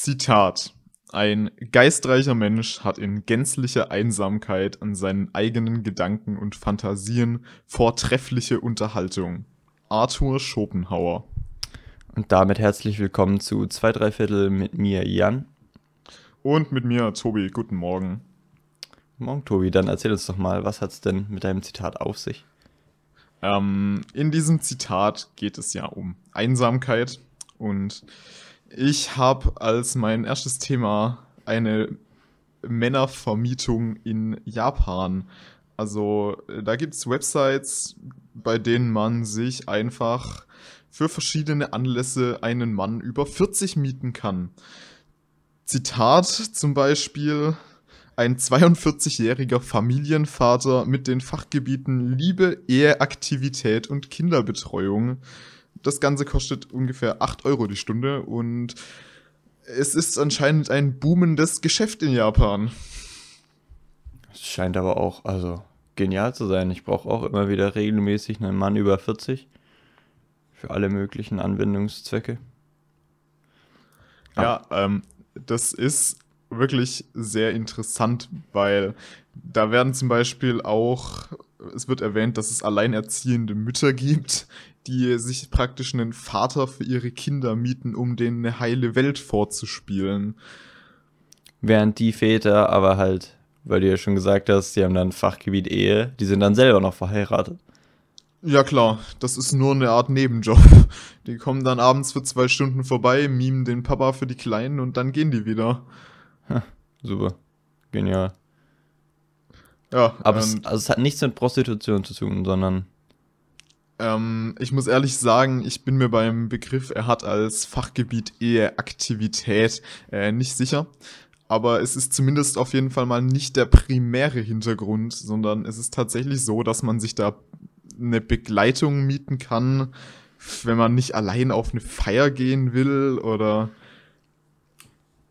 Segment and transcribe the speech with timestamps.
[0.00, 0.74] Zitat.
[1.10, 9.44] Ein geistreicher Mensch hat in gänzlicher Einsamkeit an seinen eigenen Gedanken und Fantasien vortreffliche Unterhaltung.
[9.88, 11.24] Arthur Schopenhauer.
[12.14, 15.46] Und damit herzlich willkommen zu zwei drei Viertel mit mir, Jan.
[16.44, 17.48] Und mit mir, Tobi.
[17.48, 18.20] Guten Morgen.
[19.18, 19.72] Morgen, Tobi.
[19.72, 22.44] Dann erzähl uns doch mal, was hat's denn mit deinem Zitat auf sich?
[23.42, 27.18] Ähm, in diesem Zitat geht es ja um Einsamkeit
[27.58, 28.04] und
[28.70, 31.96] ich habe als mein erstes Thema eine
[32.66, 35.24] Männervermietung in Japan.
[35.76, 37.96] Also da gibt es Websites,
[38.34, 40.46] bei denen man sich einfach
[40.90, 44.50] für verschiedene Anlässe einen Mann über 40 mieten kann.
[45.64, 47.56] Zitat zum Beispiel,
[48.16, 55.18] ein 42-jähriger Familienvater mit den Fachgebieten Liebe, Eheaktivität und Kinderbetreuung
[55.82, 58.74] das Ganze kostet ungefähr 8 Euro die Stunde und
[59.64, 62.70] es ist anscheinend ein boomendes Geschäft in Japan.
[64.32, 65.62] Es scheint aber auch, also
[65.96, 66.70] genial zu sein.
[66.70, 69.48] Ich brauche auch immer wieder regelmäßig einen Mann über 40
[70.52, 72.38] für alle möglichen Anwendungszwecke.
[74.36, 75.02] Ja, ja ähm,
[75.34, 76.18] das ist
[76.50, 78.94] wirklich sehr interessant, weil
[79.34, 81.28] da werden zum Beispiel auch,
[81.74, 84.46] es wird erwähnt, dass es alleinerziehende Mütter gibt,
[84.86, 90.36] die sich praktisch einen Vater für ihre Kinder mieten, um denen eine heile Welt vorzuspielen.
[91.60, 95.66] Während die Väter aber halt, weil du ja schon gesagt hast, die haben dann Fachgebiet
[95.66, 97.58] Ehe, die sind dann selber noch verheiratet.
[98.40, 100.58] Ja klar, das ist nur eine Art Nebenjob.
[101.26, 104.96] Die kommen dann abends für zwei Stunden vorbei, mimen den Papa für die Kleinen und
[104.96, 105.82] dann gehen die wieder.
[106.48, 106.62] Ha,
[107.02, 107.34] super.
[107.90, 108.32] Genial.
[109.92, 110.16] Ja.
[110.22, 112.86] Aber es, also es hat nichts mit Prostitution zu tun, sondern
[113.98, 119.82] ähm, ich muss ehrlich sagen, ich bin mir beim Begriff, er hat als Fachgebiet Eheaktivität
[120.12, 120.86] äh, nicht sicher.
[121.48, 125.94] Aber es ist zumindest auf jeden Fall mal nicht der primäre Hintergrund, sondern es ist
[125.94, 127.36] tatsächlich so, dass man sich da
[127.98, 129.94] eine Begleitung mieten kann,
[130.62, 133.70] wenn man nicht allein auf eine Feier gehen will oder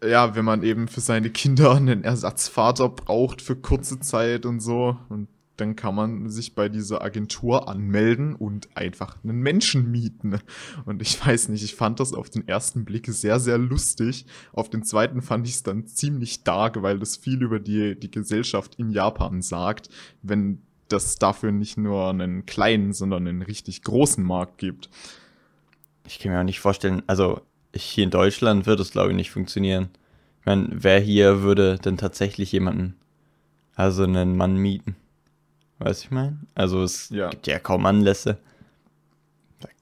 [0.03, 4.97] ja, wenn man eben für seine Kinder einen Ersatzvater braucht für kurze Zeit und so.
[5.09, 5.27] Und
[5.57, 10.39] dann kann man sich bei dieser Agentur anmelden und einfach einen Menschen mieten.
[10.85, 14.25] Und ich weiß nicht, ich fand das auf den ersten Blick sehr, sehr lustig.
[14.53, 18.11] Auf den zweiten fand ich es dann ziemlich dark, weil das viel über die, die
[18.11, 19.89] Gesellschaft in Japan sagt,
[20.21, 24.89] wenn das dafür nicht nur einen kleinen, sondern einen richtig großen Markt gibt.
[26.05, 27.41] Ich kann mir auch nicht vorstellen, also
[27.75, 29.89] hier in Deutschland wird es, glaube ich, nicht funktionieren.
[30.39, 32.95] Ich meine, wer hier würde denn tatsächlich jemanden,
[33.75, 34.95] also einen Mann mieten?
[35.79, 36.39] Weißt du, ich meine?
[36.55, 37.29] Also es ja.
[37.29, 38.37] gibt ja kaum Anlässe.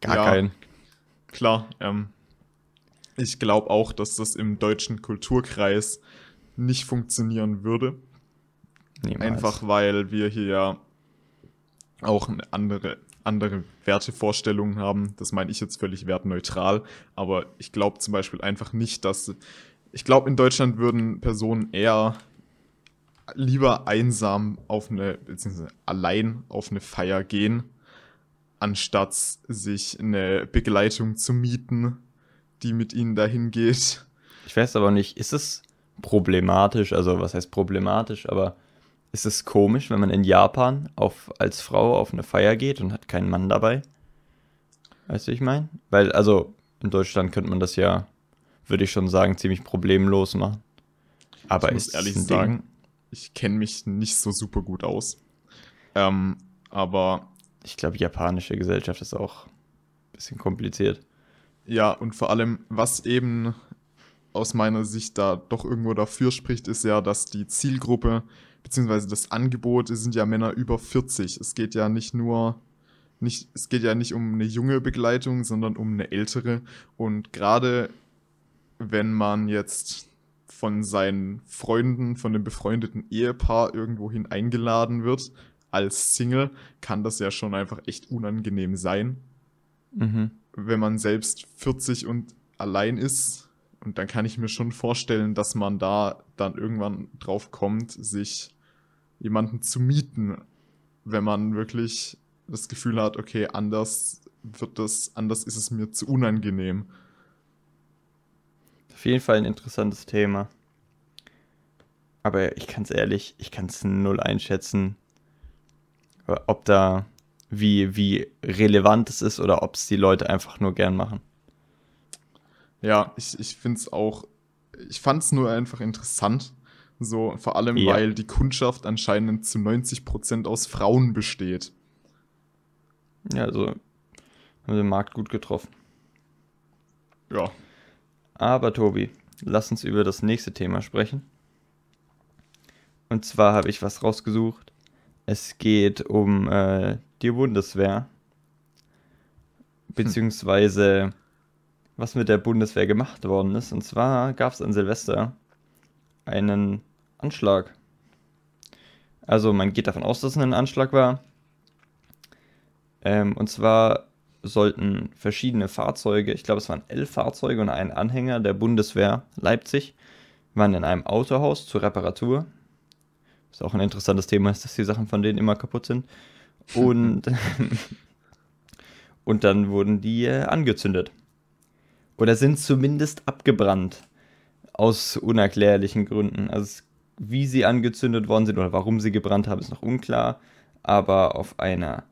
[0.02, 0.52] Gar ja, keinen.
[1.28, 2.10] Klar, ähm,
[3.18, 6.00] ich glaube auch, dass das im deutschen Kulturkreis
[6.58, 7.96] nicht funktionieren würde.
[9.04, 9.22] Niemals.
[9.22, 10.78] Einfach weil wir hier ja
[12.02, 15.14] auch eine andere, andere Wertevorstellungen haben.
[15.18, 16.84] Das meine ich jetzt völlig wertneutral.
[17.16, 19.36] Aber ich glaube zum Beispiel einfach nicht, dass.
[19.92, 22.18] Ich glaube, in Deutschland würden Personen eher
[23.34, 27.64] lieber einsam auf eine, beziehungsweise allein auf eine Feier gehen,
[28.60, 31.98] anstatt sich eine Begleitung zu mieten,
[32.62, 34.06] die mit ihnen dahin geht.
[34.46, 35.64] Ich weiß aber nicht, ist es
[36.02, 38.58] problematisch, also was heißt problematisch, aber
[39.16, 42.92] ist es komisch, wenn man in Japan auf, als Frau auf eine Feier geht und
[42.92, 43.82] hat keinen Mann dabei?
[45.08, 45.70] Weißt du, ich meine?
[45.90, 46.54] Weil, also,
[46.84, 48.08] in Deutschland könnte man das ja,
[48.68, 50.62] würde ich schon sagen, ziemlich problemlos machen.
[51.48, 52.64] Aber ich muss ehrlich sagen,
[53.10, 55.18] ich kenne mich nicht so super gut aus.
[55.96, 56.38] Ähm,
[56.70, 57.30] aber.
[57.64, 59.52] Ich glaube, japanische Gesellschaft ist auch ein
[60.12, 61.00] bisschen kompliziert.
[61.66, 63.56] Ja, und vor allem, was eben
[64.34, 68.24] aus meiner Sicht da doch irgendwo dafür spricht, ist ja, dass die Zielgruppe
[68.66, 71.38] beziehungsweise das Angebot sind ja Männer über 40.
[71.38, 72.60] Es geht ja nicht nur
[73.20, 76.62] nicht, es geht ja nicht um eine junge Begleitung, sondern um eine ältere.
[76.98, 77.92] Und gerade
[78.80, 80.10] wenn man jetzt
[80.48, 85.32] von seinen Freunden, von dem befreundeten Ehepaar irgendwohin eingeladen wird
[85.70, 86.50] als Single,
[86.82, 89.18] kann das ja schon einfach echt unangenehm sein.
[89.92, 90.32] Mhm.
[90.56, 93.48] Wenn man selbst 40 und allein ist.
[93.84, 98.55] Und dann kann ich mir schon vorstellen, dass man da dann irgendwann drauf kommt, sich
[99.20, 100.38] jemanden zu mieten,
[101.04, 102.18] wenn man wirklich
[102.48, 106.86] das Gefühl hat, okay, anders wird das, anders ist es mir zu unangenehm.
[108.94, 110.48] Auf jeden Fall ein interessantes Thema.
[112.24, 114.96] Aber ich kann es ehrlich, ich kann es null einschätzen,
[116.48, 117.06] ob da,
[117.50, 121.22] wie, wie relevant es ist oder ob es die Leute einfach nur gern machen.
[122.82, 124.26] Ja, ich, ich finde es auch
[124.90, 126.54] ich fand es nur einfach interessant.
[127.00, 127.94] So, vor allem, Ja.
[127.94, 131.74] weil die Kundschaft anscheinend zu 90% aus Frauen besteht.
[133.34, 133.80] Ja, also haben
[134.66, 135.70] wir den Markt gut getroffen.
[137.32, 137.50] Ja.
[138.36, 139.10] Aber Tobi,
[139.42, 141.24] lass uns über das nächste Thema sprechen.
[143.10, 144.72] Und zwar habe ich was rausgesucht.
[145.26, 148.08] Es geht um äh, die Bundeswehr.
[149.90, 151.14] Beziehungsweise
[151.98, 153.72] was mit der Bundeswehr gemacht worden ist.
[153.72, 155.36] Und zwar gab es an Silvester
[156.26, 156.82] einen
[157.18, 157.74] Anschlag.
[159.22, 161.24] Also man geht davon aus, dass es ein Anschlag war.
[163.04, 164.08] Ähm, und zwar
[164.44, 169.96] sollten verschiedene Fahrzeuge, ich glaube es waren elf Fahrzeuge und ein Anhänger der Bundeswehr Leipzig,
[170.54, 172.46] waren in einem Autohaus zur Reparatur.
[173.52, 176.06] Ist auch ein interessantes Thema, ist, dass die Sachen von denen immer kaputt sind.
[176.74, 177.32] Und,
[179.24, 181.12] und dann wurden die äh, angezündet.
[182.18, 184.02] Oder sind zumindest abgebrannt.
[184.78, 186.50] Aus unerklärlichen Gründen.
[186.50, 186.84] Also
[187.18, 190.40] wie sie angezündet worden sind oder warum sie gebrannt haben, ist noch unklar.
[190.84, 192.04] Aber auf einer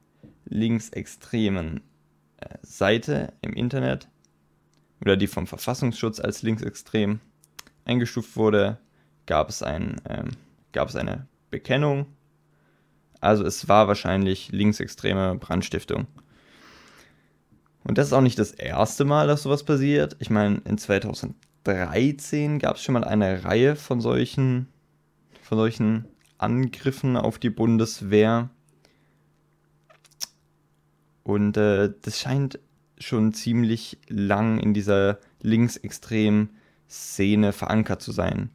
[0.46, 1.82] linksextremen
[2.38, 4.08] äh, Seite im Internet
[5.02, 7.20] oder die vom Verfassungsschutz als linksextrem
[7.86, 8.78] eingestuft wurde,
[9.26, 10.32] gab es, ein, ähm,
[10.72, 12.06] gab es eine Bekennung.
[13.20, 16.08] Also es war wahrscheinlich linksextreme Brandstiftung.
[17.84, 20.16] Und das ist auch nicht das erste Mal, dass sowas passiert.
[20.20, 20.78] Ich meine, in
[21.64, 24.68] 2013 gab es schon mal eine Reihe von solchen,
[25.42, 26.06] von solchen
[26.38, 28.50] Angriffen auf die Bundeswehr.
[31.24, 32.60] Und äh, das scheint
[33.00, 36.50] schon ziemlich lang in dieser linksextremen
[36.90, 38.50] Szene verankert zu sein.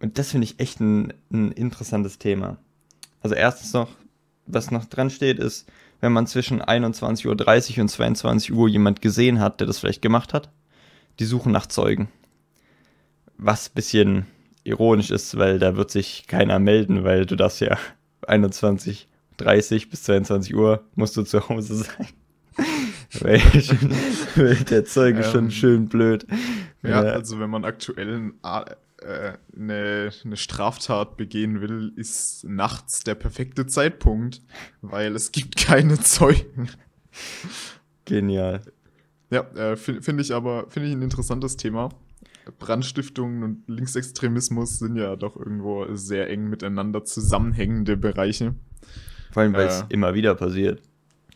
[0.00, 2.58] Und das finde ich echt ein, ein interessantes Thema.
[3.20, 3.90] Also erstens noch,
[4.46, 5.68] was noch dran steht, ist,
[6.00, 7.26] wenn man zwischen 21.30
[7.76, 10.50] Uhr und 22 Uhr jemand gesehen hat, der das vielleicht gemacht hat,
[11.20, 12.08] die suchen nach Zeugen.
[13.36, 14.26] Was ein bisschen
[14.64, 17.78] ironisch ist, weil da wird sich keiner melden, weil du darfst ja
[18.22, 22.06] 21.30 bis 22 Uhr musst du zu Hause sein.
[23.20, 23.90] weil, schon,
[24.36, 26.26] weil der Zeuge Ähm, schon schön blöd.
[26.82, 27.12] Ja, Ja.
[27.12, 34.42] also wenn man aktuell äh, eine, eine Straftat begehen will, ist nachts der perfekte Zeitpunkt,
[34.82, 36.68] weil es gibt keine Zeugen.
[38.04, 38.60] Genial.
[39.30, 41.90] Ja, äh, finde find ich aber finde ich ein interessantes Thema.
[42.58, 48.54] Brandstiftungen und Linksextremismus sind ja doch irgendwo sehr eng miteinander zusammenhängende Bereiche.
[49.30, 49.86] Vor allem, weil es Äh.
[49.90, 50.82] immer wieder passiert.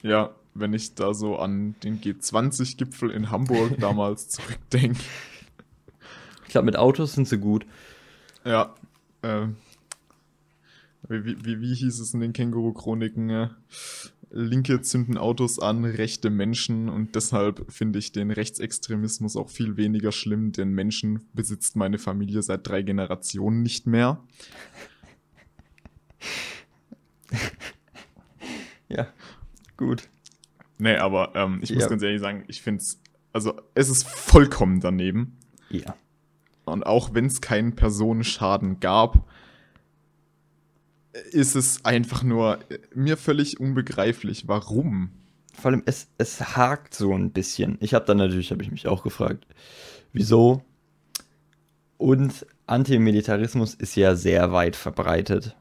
[0.03, 4.99] Ja, wenn ich da so an den G20-Gipfel in Hamburg damals zurückdenke.
[6.45, 7.65] Ich glaube, mit Autos sind sie gut.
[8.45, 8.75] Ja,
[11.09, 13.51] wie, wie- wie, wie hieß es in den Känguru-Chroniken?
[14.37, 20.11] Linke zünden Autos an, rechte Menschen und deshalb finde ich den Rechtsextremismus auch viel weniger
[20.11, 24.23] schlimm, denn Menschen besitzt meine Familie seit drei Generationen nicht mehr.
[28.89, 29.09] Ja,
[29.77, 30.09] gut.
[30.79, 31.89] Nee, aber ähm, ich muss Ja.
[31.89, 33.01] ganz ehrlich sagen, ich finde es,
[33.33, 35.39] also es ist vollkommen daneben.
[35.71, 35.97] Ja.
[36.65, 39.27] Und auch wenn es keinen Personenschaden gab,
[41.31, 45.11] ist es einfach nur äh, mir völlig unbegreiflich, warum.
[45.53, 47.77] Vor allem, es, es hakt so ein bisschen.
[47.81, 49.47] Ich habe dann natürlich, habe ich mich auch gefragt,
[50.13, 50.63] wieso?
[51.97, 55.57] Und Antimilitarismus ist ja sehr weit verbreitet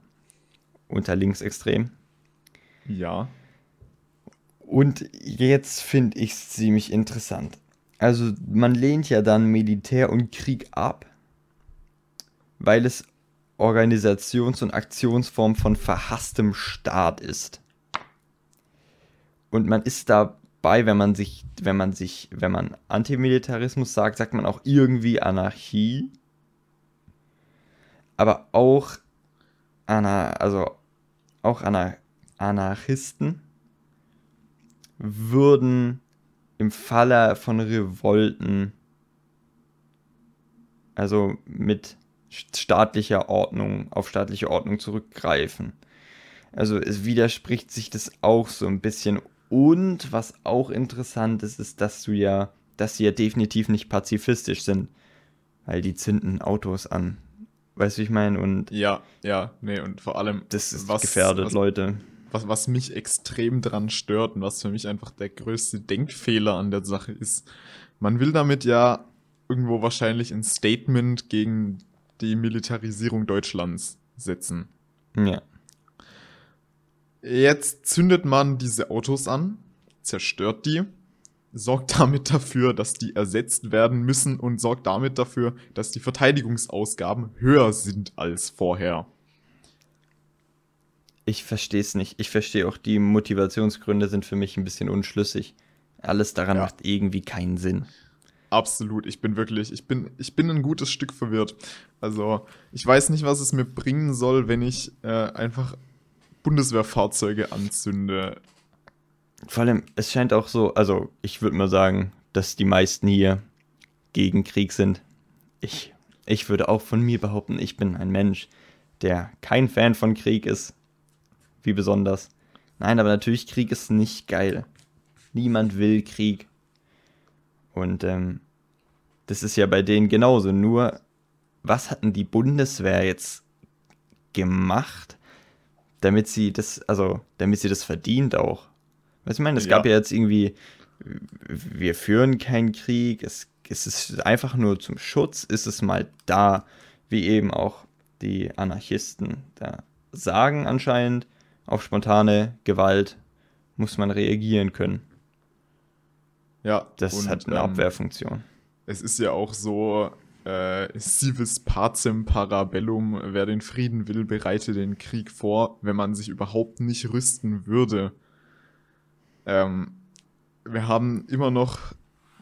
[0.88, 1.91] unter Linksextrem.
[2.88, 3.27] Ja.
[4.60, 7.57] Und jetzt finde ich es ziemlich interessant.
[8.00, 11.05] Also man lehnt ja dann Militär und Krieg ab,
[12.60, 13.05] weil es
[13.57, 17.62] Organisations- und Aktionsform von verhasstem Staat ist.
[19.51, 24.33] Und man ist dabei, wenn man sich, wenn man sich, wenn man Antimilitarismus sagt, sagt
[24.33, 26.12] man auch irgendwie Anarchie,
[28.17, 28.98] aber auch
[29.86, 30.72] Ana, also
[31.41, 31.95] auch Ana,
[32.38, 33.41] Anarchisten
[34.98, 36.01] würden
[36.57, 38.74] im Falle von Revolten,
[40.95, 41.98] also mit
[42.55, 45.73] staatlicher Ordnung, auf staatliche Ordnung zurückgreifen.
[46.51, 49.21] Also es widerspricht sich das auch so ein bisschen.
[49.49, 54.63] Und was auch interessant ist, ist, dass du ja, dass sie ja definitiv nicht pazifistisch
[54.63, 54.89] sind.
[55.65, 57.17] Weil die zünden Autos an.
[57.75, 58.39] Weißt du, wie ich meine?
[58.39, 61.95] Und Ja, ja, nee, und vor allem, das ist was, gefährdet, was, Leute.
[62.31, 66.69] was, was mich extrem dran stört und was für mich einfach der größte Denkfehler an
[66.69, 67.49] der Sache ist,
[67.99, 69.05] man will damit ja
[69.49, 71.79] irgendwo wahrscheinlich ein Statement gegen
[72.22, 74.70] die Militarisierung Deutschlands setzen.
[75.15, 75.41] Ja.
[77.22, 79.58] Jetzt zündet man diese Autos an,
[80.01, 80.84] zerstört die
[81.53, 87.29] sorgt damit dafür, dass die ersetzt werden müssen und sorgt damit dafür, dass die Verteidigungsausgaben
[87.38, 89.05] höher sind als vorher.
[91.25, 92.20] Ich verstehe es nicht.
[92.20, 95.55] Ich verstehe auch die Motivationsgründe sind für mich ein bisschen unschlüssig.
[96.00, 96.63] Alles daran ja.
[96.63, 97.86] macht irgendwie keinen Sinn.
[98.53, 101.55] Absolut, ich bin wirklich, ich bin, ich bin ein gutes Stück verwirrt.
[102.01, 105.75] Also, ich weiß nicht, was es mir bringen soll, wenn ich äh, einfach
[106.43, 108.39] Bundeswehrfahrzeuge anzünde.
[109.48, 113.41] Vor allem, es scheint auch so, also ich würde mal sagen, dass die meisten hier
[114.13, 115.01] gegen Krieg sind.
[115.60, 115.91] Ich,
[116.27, 118.50] ich würde auch von mir behaupten, ich bin ein Mensch,
[119.01, 120.75] der kein Fan von Krieg ist.
[121.63, 122.29] Wie besonders.
[122.77, 124.63] Nein, aber natürlich, Krieg ist nicht geil.
[125.31, 126.48] Niemand will Krieg.
[127.73, 128.41] Und ähm,
[129.25, 130.51] das ist ja bei denen genauso.
[130.51, 131.01] Nur,
[131.63, 133.43] was hatten die Bundeswehr jetzt
[134.33, 135.17] gemacht,
[136.01, 138.67] damit sie das, also, damit sie das verdient auch?
[139.25, 139.71] Weißt du, ich meine, es ja.
[139.71, 140.55] gab ja jetzt irgendwie,
[141.47, 146.65] wir führen keinen Krieg, es, es ist einfach nur zum Schutz, ist es mal da,
[147.09, 147.85] wie eben auch
[148.21, 151.27] die Anarchisten da sagen anscheinend,
[151.65, 153.17] auf spontane Gewalt
[153.75, 155.01] muss man reagieren können.
[156.63, 156.88] Ja.
[156.98, 158.43] Das und, hat eine ähm, Abwehrfunktion.
[158.86, 160.12] Es ist ja auch so,
[160.46, 166.29] äh, Civis pacem parabellum, wer den Frieden will, bereite den Krieg vor, wenn man sich
[166.29, 168.12] überhaupt nicht rüsten würde.
[169.46, 169.93] Ähm,
[170.65, 171.79] wir haben immer noch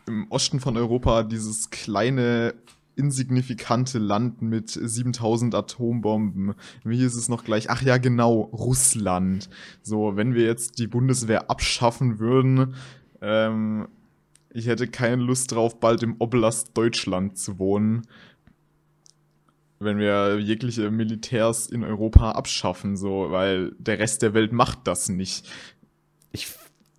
[0.08, 2.56] im Osten von Europa dieses kleine
[2.96, 6.56] insignifikante Land mit 7000 Atombomben.
[6.84, 7.70] Wie hieß es noch gleich?
[7.70, 9.50] Ach ja, genau, Russland.
[9.82, 12.76] So, wenn wir jetzt die Bundeswehr abschaffen würden,
[13.22, 13.88] ähm,
[14.54, 18.04] ich hätte keine Lust drauf, bald im Oblast Deutschland zu wohnen.
[19.80, 25.10] Wenn wir jegliche Militärs in Europa abschaffen, so, weil der Rest der Welt macht das
[25.10, 25.50] nicht.
[26.32, 26.48] Ich,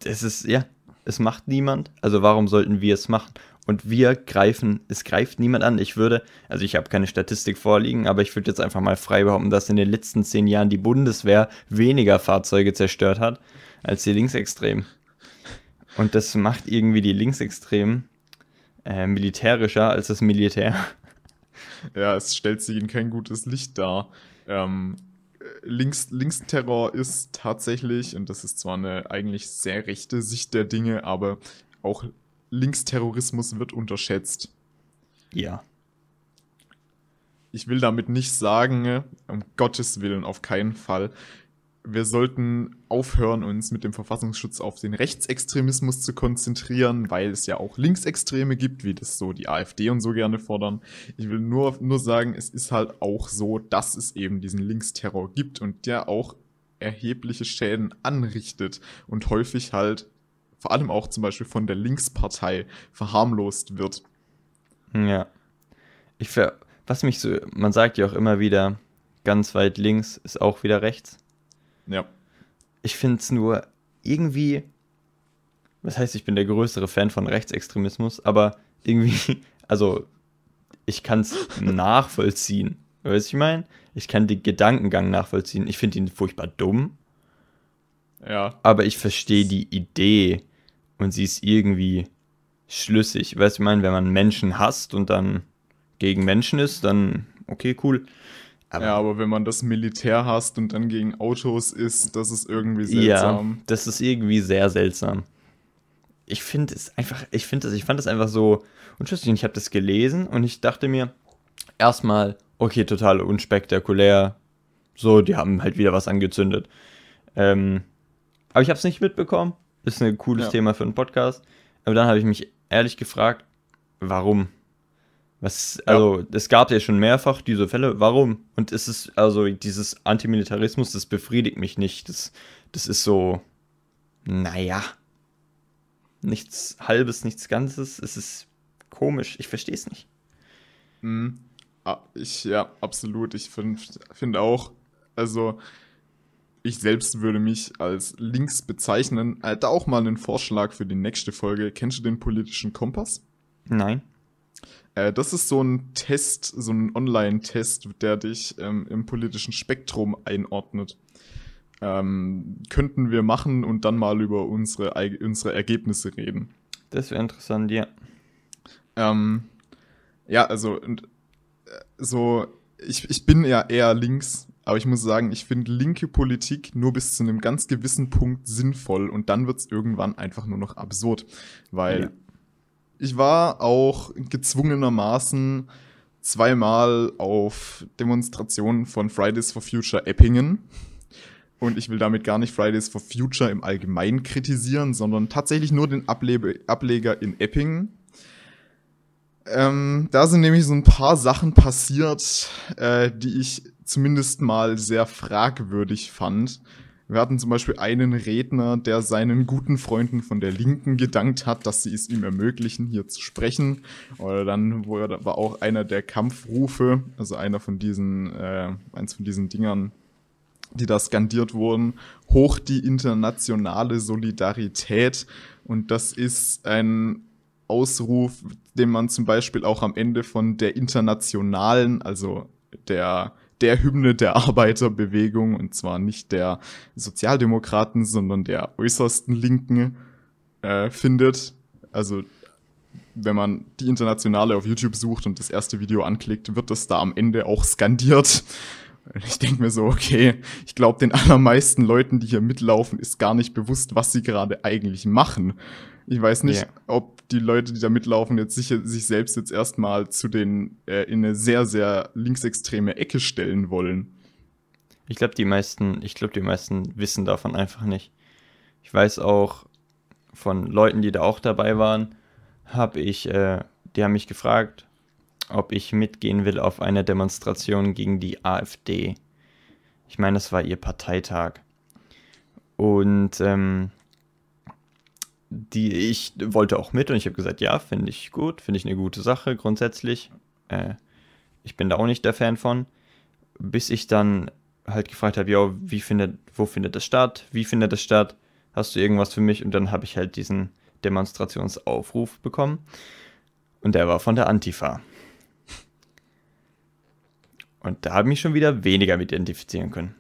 [0.04, 0.64] es ist, ja,
[1.04, 1.90] es macht niemand.
[2.00, 3.32] Also warum sollten wir es machen?
[3.66, 5.78] Und wir greifen, es greift niemand an.
[5.78, 9.22] Ich würde, also ich habe keine Statistik vorliegen, aber ich würde jetzt einfach mal frei
[9.22, 13.40] behaupten, dass in den letzten zehn Jahren die Bundeswehr weniger Fahrzeuge zerstört hat
[13.84, 14.84] als die Linksextremen.
[15.96, 18.08] Und das macht irgendwie die Linksextremen
[18.84, 20.74] äh, militärischer als das Militär.
[21.96, 24.10] Ja, es stellt sich in kein gutes Licht dar.
[24.46, 24.96] Ähm,
[25.62, 31.04] Links, Linksterror ist tatsächlich, und das ist zwar eine eigentlich sehr rechte Sicht der Dinge,
[31.04, 31.38] aber
[31.82, 32.04] auch
[32.50, 34.52] Linksterrorismus wird unterschätzt.
[35.32, 35.62] Ja.
[37.50, 41.10] Ich will damit nicht sagen, um Gottes Willen auf keinen Fall,
[41.84, 47.58] wir sollten aufhören, uns mit dem Verfassungsschutz auf den Rechtsextremismus zu konzentrieren, weil es ja
[47.58, 50.80] auch Linksextreme gibt, wie das so die AfD und so gerne fordern.
[51.16, 55.32] Ich will nur, nur sagen, es ist halt auch so, dass es eben diesen Linksterror
[55.34, 56.36] gibt und der auch
[56.78, 60.08] erhebliche Schäden anrichtet und häufig halt
[60.58, 64.04] vor allem auch zum Beispiel von der Linkspartei verharmlost wird.
[64.94, 65.26] Ja.
[66.18, 68.78] Ich ver was mich so, man sagt ja auch immer wieder,
[69.24, 71.21] ganz weit links ist auch wieder rechts.
[71.86, 72.06] Ja.
[72.82, 73.66] Ich finde es nur
[74.02, 74.64] irgendwie,
[75.82, 80.06] was heißt, ich bin der größere Fan von Rechtsextremismus, aber irgendwie, also
[80.86, 82.76] ich kann es nachvollziehen.
[83.02, 83.64] Weißt du, ich meine?
[83.94, 85.66] Ich kann den Gedankengang nachvollziehen.
[85.66, 86.96] Ich finde ihn furchtbar dumm.
[88.26, 88.58] Ja.
[88.62, 90.42] Aber ich verstehe die Idee
[90.98, 92.06] und sie ist irgendwie
[92.68, 93.36] schlüssig.
[93.36, 95.42] Weißt du, ich meine, wenn man Menschen hasst und dann
[95.98, 98.06] gegen Menschen ist, dann okay, cool.
[98.72, 102.48] Aber ja, aber wenn man das Militär hasst und dann gegen Autos ist, das ist
[102.48, 103.56] irgendwie seltsam.
[103.58, 105.24] Ja, das ist irgendwie sehr seltsam.
[106.24, 108.64] Ich finde es einfach, ich finde das, ich fand das einfach so
[108.98, 109.30] unschlüssig.
[109.30, 111.12] Ich habe das gelesen und ich dachte mir
[111.76, 114.36] erstmal, okay, total unspektakulär.
[114.94, 116.66] So, die haben halt wieder was angezündet.
[117.36, 117.82] Ähm,
[118.54, 119.52] aber ich habe es nicht mitbekommen.
[119.84, 120.50] Ist ein cooles ja.
[120.50, 121.44] Thema für einen Podcast.
[121.84, 123.44] Aber dann habe ich mich ehrlich gefragt,
[124.00, 124.48] warum?
[125.42, 126.26] Was, also, ja.
[126.34, 127.98] es gab ja schon mehrfach diese Fälle.
[127.98, 128.44] Warum?
[128.54, 132.08] Und es ist, also, dieses Antimilitarismus, das befriedigt mich nicht.
[132.08, 132.32] Das,
[132.70, 133.42] das ist so,
[134.24, 134.84] naja,
[136.20, 137.98] nichts Halbes, nichts Ganzes.
[137.98, 138.46] Es ist
[138.88, 139.34] komisch.
[139.40, 140.06] Ich verstehe es nicht.
[141.00, 141.40] Mhm.
[141.82, 143.34] Ah, ich, ja, absolut.
[143.34, 143.82] Ich finde
[144.12, 144.70] find auch,
[145.16, 145.58] also,
[146.62, 149.40] ich selbst würde mich als links bezeichnen.
[149.40, 151.72] Da auch mal einen Vorschlag für die nächste Folge.
[151.72, 153.24] Kennst du den politischen Kompass?
[153.64, 154.02] Nein.
[154.94, 160.16] Äh, das ist so ein Test, so ein Online-Test, der dich ähm, im politischen Spektrum
[160.24, 160.98] einordnet.
[161.80, 166.50] Ähm, könnten wir machen und dann mal über unsere, unsere Ergebnisse reden.
[166.90, 167.86] Das wäre interessant, ja.
[168.94, 169.44] Ähm,
[170.28, 170.96] ja, also äh,
[171.98, 172.46] so,
[172.78, 176.92] ich, ich bin ja eher links, Aber ich muss sagen, ich finde linke Politik nur
[176.92, 180.76] bis zu einem ganz gewissen Punkt sinnvoll und dann wird es irgendwann einfach nur noch
[180.76, 181.26] absurd.
[181.72, 182.10] Weil ja.
[183.02, 185.68] Ich war auch gezwungenermaßen
[186.20, 190.58] zweimal auf Demonstrationen von Fridays for Future Eppingen.
[191.58, 195.88] Und ich will damit gar nicht Fridays for Future im Allgemeinen kritisieren, sondern tatsächlich nur
[195.88, 197.98] den Able Ableger in Eppingen.
[199.46, 205.06] Ähm, da sind nämlich so ein paar Sachen passiert, äh, die ich zumindest mal sehr
[205.06, 206.60] fragwürdig fand.
[207.08, 211.66] Wir hatten zum Beispiel einen Redner, der seinen guten Freunden von der Linken gedankt hat,
[211.66, 213.82] dass sie es ihm ermöglichen, hier zu sprechen.
[214.18, 219.48] Oder dann war auch einer der Kampfrufe, also einer von diesen, äh, eins von diesen
[219.48, 219.92] Dingern,
[220.74, 221.94] die da skandiert wurden,
[222.30, 225.26] hoch die internationale Solidarität.
[225.64, 227.24] Und das ist ein
[227.68, 228.32] Ausruf,
[228.74, 232.48] den man zum Beispiel auch am Ende von der internationalen, also
[232.88, 233.32] der
[233.62, 236.60] der Hymne der Arbeiterbewegung und zwar nicht der
[236.96, 239.96] Sozialdemokraten, sondern der äußersten Linken
[240.62, 241.54] äh, findet.
[241.92, 242.22] Also
[243.14, 246.98] wenn man die Internationale auf YouTube sucht und das erste Video anklickt, wird das da
[246.98, 248.44] am Ende auch skandiert.
[249.24, 253.34] Ich denke mir so, okay, ich glaube, den allermeisten Leuten, die hier mitlaufen, ist gar
[253.34, 255.54] nicht bewusst, was sie gerade eigentlich machen.
[256.06, 256.72] Ich weiß nicht, yeah.
[256.86, 261.04] ob die Leute, die da mitlaufen, jetzt sicher, sich selbst jetzt erstmal zu den äh,
[261.04, 264.14] in eine sehr, sehr linksextreme Ecke stellen wollen.
[265.08, 268.12] Ich glaube, die meisten, ich glaube, die meisten wissen davon einfach nicht.
[268.82, 269.66] Ich weiß auch
[270.32, 272.14] von Leuten, die da auch dabei waren,
[272.64, 273.60] habe ich, äh,
[273.94, 274.86] die haben mich gefragt,
[275.52, 279.14] ob ich mitgehen will auf eine Demonstration gegen die AfD.
[280.08, 281.60] Ich meine, das war ihr Parteitag.
[282.76, 283.90] Und ähm,
[285.50, 288.86] die ich wollte auch mit und ich habe gesagt, ja, finde ich gut, finde ich
[288.86, 290.30] eine gute Sache grundsätzlich.
[290.68, 290.94] Äh,
[291.62, 292.86] ich bin da auch nicht der Fan von,
[293.58, 294.50] bis ich dann
[294.86, 298.36] halt gefragt habe, ja, wie findet, wo findet das statt, wie findet das statt,
[298.72, 299.64] hast du irgendwas für mich?
[299.64, 300.70] Und dann habe ich halt diesen
[301.04, 302.78] Demonstrationsaufruf bekommen
[303.80, 305.00] und der war von der Antifa.
[307.82, 310.14] Und da habe ich mich schon wieder weniger mit identifizieren können.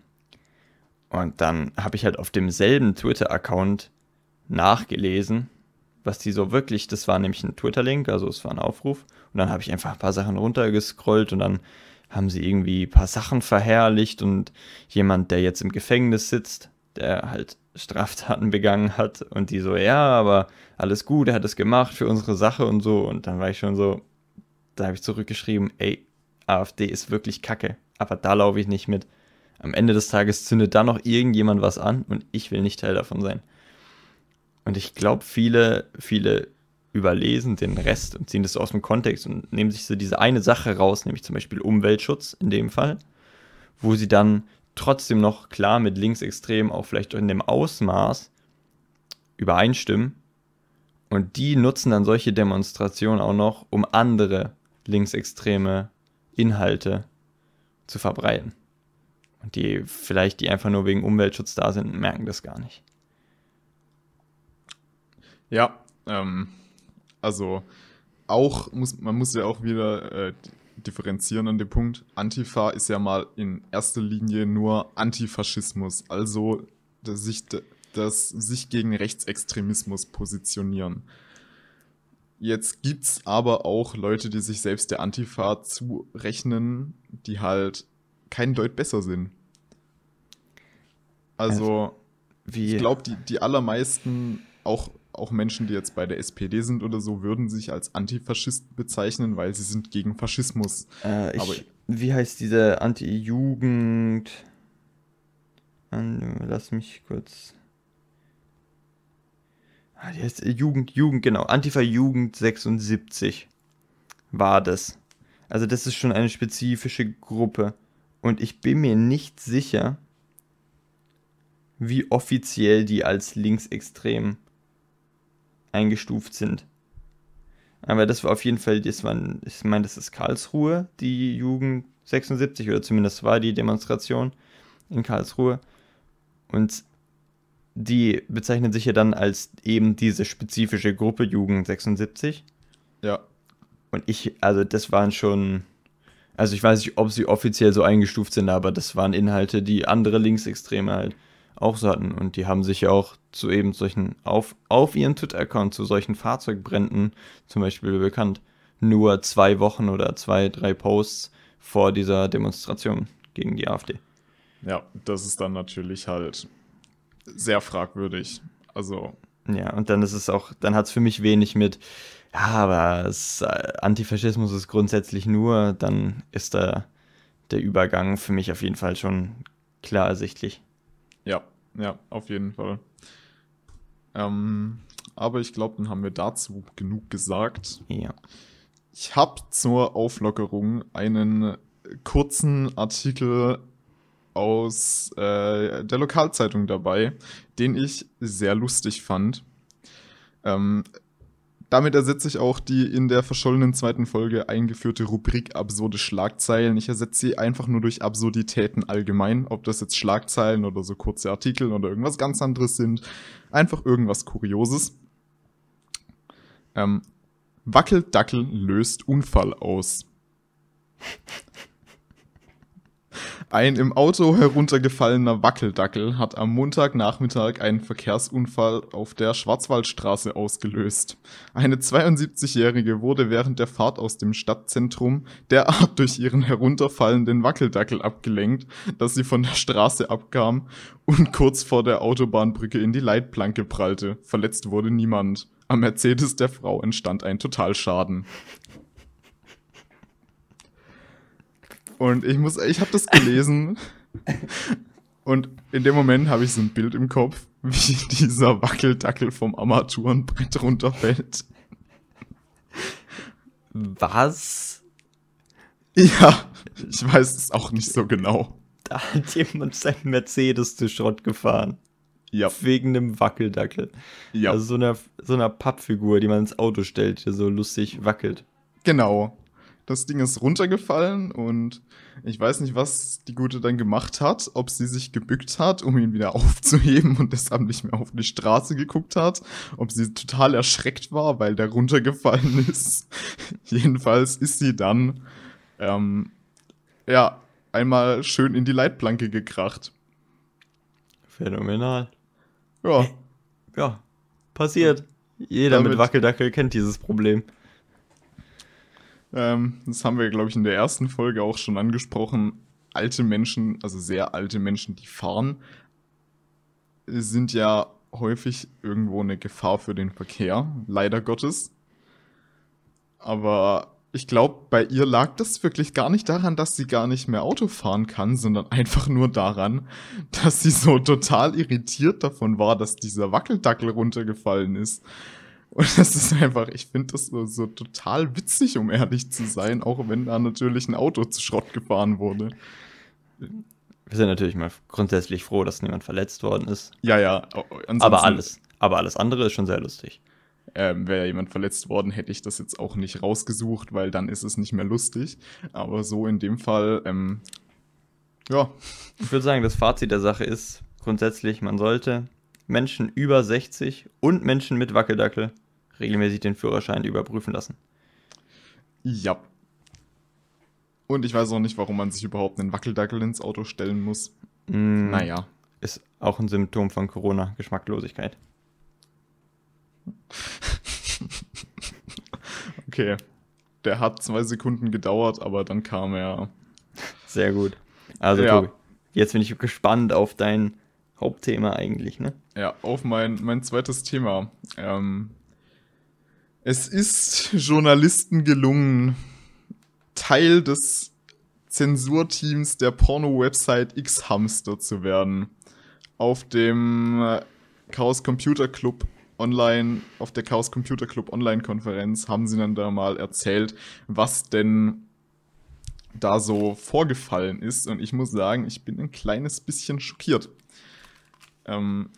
[1.08, 3.90] Und dann habe ich halt auf demselben Twitter-Account
[4.48, 5.48] nachgelesen,
[6.04, 9.04] was die so wirklich, das war nämlich ein Twitter-Link, also es war ein Aufruf.
[9.32, 11.60] Und dann habe ich einfach ein paar Sachen runtergescrollt und dann
[12.10, 14.52] haben sie irgendwie ein paar Sachen verherrlicht und
[14.88, 20.04] jemand, der jetzt im Gefängnis sitzt, der halt Straftaten begangen hat und die so, ja,
[20.04, 23.00] aber alles gut, er hat es gemacht für unsere Sache und so.
[23.00, 24.02] Und dann war ich schon so,
[24.74, 26.06] da habe ich zurückgeschrieben, ey,
[26.46, 29.06] AfD ist wirklich kacke, aber da laufe ich nicht mit.
[29.58, 32.94] Am Ende des Tages zündet da noch irgendjemand was an und ich will nicht Teil
[32.94, 33.40] davon sein.
[34.64, 36.48] Und ich glaube, viele, viele
[36.92, 40.18] überlesen den Rest und ziehen das so aus dem Kontext und nehmen sich so diese
[40.18, 42.98] eine Sache raus, nämlich zum Beispiel Umweltschutz in dem Fall,
[43.80, 48.30] wo sie dann trotzdem noch klar mit Linksextremen auch vielleicht in dem Ausmaß
[49.36, 50.16] übereinstimmen.
[51.08, 54.52] Und die nutzen dann solche Demonstrationen auch noch, um andere
[54.86, 55.90] linksextreme
[56.34, 57.04] Inhalte
[57.86, 58.52] zu verbreiten.
[59.42, 62.82] Und die vielleicht, die einfach nur wegen Umweltschutz da sind, merken das gar nicht.
[65.50, 66.48] Ja, ähm,
[67.20, 67.62] also
[68.26, 70.32] auch muss man muss ja auch wieder äh,
[70.76, 72.04] differenzieren an dem Punkt.
[72.14, 76.66] Antifa ist ja mal in erster Linie nur Antifaschismus, also
[77.02, 77.44] das sich,
[77.92, 81.02] das sich gegen Rechtsextremismus positionieren.
[82.44, 87.86] Jetzt gibt's aber auch Leute, die sich selbst der Antifa zurechnen, die halt
[88.30, 89.30] kein Deut besser sind.
[91.36, 91.94] Also,
[92.44, 96.82] also ich glaube, die, die allermeisten, auch auch Menschen, die jetzt bei der SPD sind
[96.82, 100.88] oder so, würden sich als Antifaschisten bezeichnen, weil sie sind gegen Faschismus.
[101.04, 101.54] Äh, ich, Aber,
[101.86, 104.32] wie heißt diese Anti-Jugend?
[105.92, 107.54] Lass mich kurz.
[110.04, 111.44] Ah, die heißt Jugend, Jugend, genau.
[111.44, 113.46] Antifa-Jugend 76
[114.32, 114.98] war das.
[115.48, 117.74] Also das ist schon eine spezifische Gruppe.
[118.20, 119.98] Und ich bin mir nicht sicher,
[121.78, 124.38] wie offiziell die als linksextrem
[125.70, 126.66] eingestuft sind.
[127.82, 131.84] Aber das war auf jeden Fall, das war, ich meine, das ist Karlsruhe, die Jugend
[132.06, 134.32] 76, oder zumindest war die Demonstration
[134.90, 135.60] in Karlsruhe.
[136.48, 136.82] Und
[137.74, 142.44] die bezeichnen sich ja dann als eben diese spezifische Gruppe Jugend 76.
[143.02, 143.20] Ja.
[143.90, 145.64] Und ich, also das waren schon,
[146.36, 149.86] also ich weiß nicht, ob sie offiziell so eingestuft sind, aber das waren Inhalte, die
[149.86, 151.16] andere Linksextreme halt
[151.56, 152.12] auch so hatten.
[152.12, 156.14] Und die haben sich ja auch zu eben solchen, auf, auf ihren Twitter-Account zu solchen
[156.14, 157.12] Fahrzeugbränden
[157.46, 158.40] zum Beispiel bekannt.
[158.80, 161.30] Nur zwei Wochen oder zwei, drei Posts
[161.60, 163.98] vor dieser Demonstration gegen die AfD.
[164.62, 166.48] ja, das ist dann natürlich halt
[167.24, 168.42] sehr fragwürdig.
[168.74, 169.16] Also.
[169.48, 171.78] Ja, und dann ist es auch, dann hat es für mich wenig mit,
[172.32, 176.86] ja, aber es, äh, Antifaschismus ist grundsätzlich nur, dann ist da
[177.50, 179.32] der Übergang für mich auf jeden Fall schon
[179.82, 180.62] klar ersichtlich.
[181.24, 181.42] Ja,
[181.74, 182.78] ja, auf jeden Fall.
[184.14, 184.80] Ähm,
[185.14, 187.82] aber ich glaube, dann haben wir dazu genug gesagt.
[187.88, 188.14] Ja.
[188.92, 191.56] Ich habe zur Auflockerung einen
[192.04, 193.58] kurzen Artikel
[194.34, 197.12] aus äh, der Lokalzeitung dabei,
[197.58, 199.44] den ich sehr lustig fand.
[200.44, 200.84] Ähm,
[201.72, 206.76] damit ersetze ich auch die in der verschollenen zweiten Folge eingeführte Rubrik absurde Schlagzeilen.
[206.76, 211.30] Ich ersetze sie einfach nur durch Absurditäten allgemein, ob das jetzt Schlagzeilen oder so kurze
[211.30, 213.00] Artikel oder irgendwas ganz anderes sind.
[213.50, 214.98] Einfach irgendwas Kurioses.
[216.74, 217.00] Ähm,
[217.64, 220.04] Wackeldackel löst Unfall aus.
[223.52, 231.18] Ein im Auto heruntergefallener Wackeldackel hat am Montagnachmittag einen Verkehrsunfall auf der Schwarzwaldstraße ausgelöst.
[231.52, 238.66] Eine 72-Jährige wurde während der Fahrt aus dem Stadtzentrum derart durch ihren herunterfallenden Wackeldackel abgelenkt,
[238.96, 240.68] dass sie von der Straße abkam
[241.04, 244.16] und kurz vor der Autobahnbrücke in die Leitplanke prallte.
[244.22, 245.46] Verletzt wurde niemand.
[245.68, 248.24] Am Mercedes der Frau entstand ein Totalschaden.
[252.02, 253.78] Und ich muss, ich habe das gelesen
[255.22, 259.54] und in dem Moment habe ich so ein Bild im Kopf, wie dieser Wackeldackel vom
[259.54, 261.44] Armaturenbrett runterfällt.
[263.72, 264.82] Was?
[265.96, 266.44] Ja,
[266.76, 268.58] ich weiß es auch nicht so genau.
[268.84, 271.78] Da hat jemand sein Mercedes zu Schrott gefahren.
[272.32, 273.92] Ja, Wegen einem Wackeldackel.
[274.32, 278.04] ja, Also so einer, so einer Pappfigur, die man ins Auto stellt, die so lustig
[278.04, 278.44] wackelt.
[278.84, 279.36] genau.
[279.92, 281.82] Das Ding ist runtergefallen und
[282.24, 285.98] ich weiß nicht, was die Gute dann gemacht hat, ob sie sich gebückt hat, um
[285.98, 289.42] ihn wieder aufzuheben und deshalb nicht mehr auf die Straße geguckt hat,
[289.76, 293.06] ob sie total erschreckt war, weil der runtergefallen ist.
[293.66, 295.20] Jedenfalls ist sie dann,
[295.78, 296.30] ähm,
[297.06, 297.38] ja,
[297.72, 299.92] einmal schön in die Leitplanke gekracht.
[301.28, 302.08] Phänomenal.
[302.82, 303.06] Ja,
[303.76, 304.00] Ja,
[304.54, 305.04] passiert.
[305.38, 307.42] Jeder mit Damit- Wackeldackel kennt dieses Problem.
[309.32, 312.60] Ähm, das haben wir, glaube ich, in der ersten Folge auch schon angesprochen.
[312.92, 315.56] Alte Menschen, also sehr alte Menschen, die fahren,
[317.06, 321.72] sind ja häufig irgendwo eine Gefahr für den Verkehr, leider Gottes.
[323.18, 327.28] Aber ich glaube, bei ihr lag das wirklich gar nicht daran, dass sie gar nicht
[327.28, 329.88] mehr Auto fahren kann, sondern einfach nur daran,
[330.30, 335.02] dass sie so total irritiert davon war, dass dieser Wackeldackel runtergefallen ist.
[335.74, 339.82] Und das ist einfach, ich finde das so, so total witzig, um ehrlich zu sein,
[339.82, 342.50] auch wenn da natürlich ein Auto zu Schrott gefahren wurde.
[343.38, 346.92] Wir sind natürlich mal grundsätzlich froh, dass niemand verletzt worden ist.
[347.00, 347.48] Ja, ja.
[348.00, 350.20] Aber alles, aber alles andere ist schon sehr lustig.
[350.74, 354.42] Ähm, Wäre jemand verletzt worden, hätte ich das jetzt auch nicht rausgesucht, weil dann ist
[354.42, 355.38] es nicht mehr lustig.
[355.72, 357.40] Aber so in dem Fall, ähm,
[358.50, 358.70] ja,
[359.18, 362.28] Ich würde sagen, das Fazit der Sache ist grundsätzlich, man sollte
[362.66, 365.52] Menschen über 60 und Menschen mit Wackeldackel
[366.02, 367.76] regelmäßig den Führerschein überprüfen lassen.
[369.02, 369.38] ja.
[371.08, 374.34] Und ich weiß auch nicht, warum man sich überhaupt einen Wackeldackel ins Auto stellen muss.
[374.68, 375.46] Mm, Naja.
[375.82, 378.36] Ist auch ein Symptom von Corona, Geschmacklosigkeit.
[382.88, 383.16] Okay.
[383.84, 386.48] Der hat zwei Sekunden gedauert, aber dann kam er.
[387.26, 387.76] Sehr gut.
[388.18, 388.60] Also, Ja.
[388.60, 388.72] Tobi,
[389.12, 390.74] jetzt bin ich gespannt auf dein
[391.18, 392.32] Hauptthema eigentlich, ne?
[392.56, 394.50] Ja, auf mein, mein zweites Thema.
[394.76, 395.30] Ähm,
[396.64, 399.16] es ist Journalisten gelungen,
[400.14, 401.12] Teil des
[401.68, 405.48] Zensurteams der Porno-Website X-Hamster zu werden.
[406.18, 407.40] Auf dem äh,
[407.90, 409.06] Chaos Computer Club
[409.38, 413.74] online, auf der Chaos Computer Club Online-Konferenz haben sie dann da mal erzählt,
[414.06, 415.08] was denn
[416.14, 417.88] da so vorgefallen ist.
[417.88, 420.48] Und ich muss sagen, ich bin ein kleines bisschen schockiert.
[421.64, 422.10] Ähm,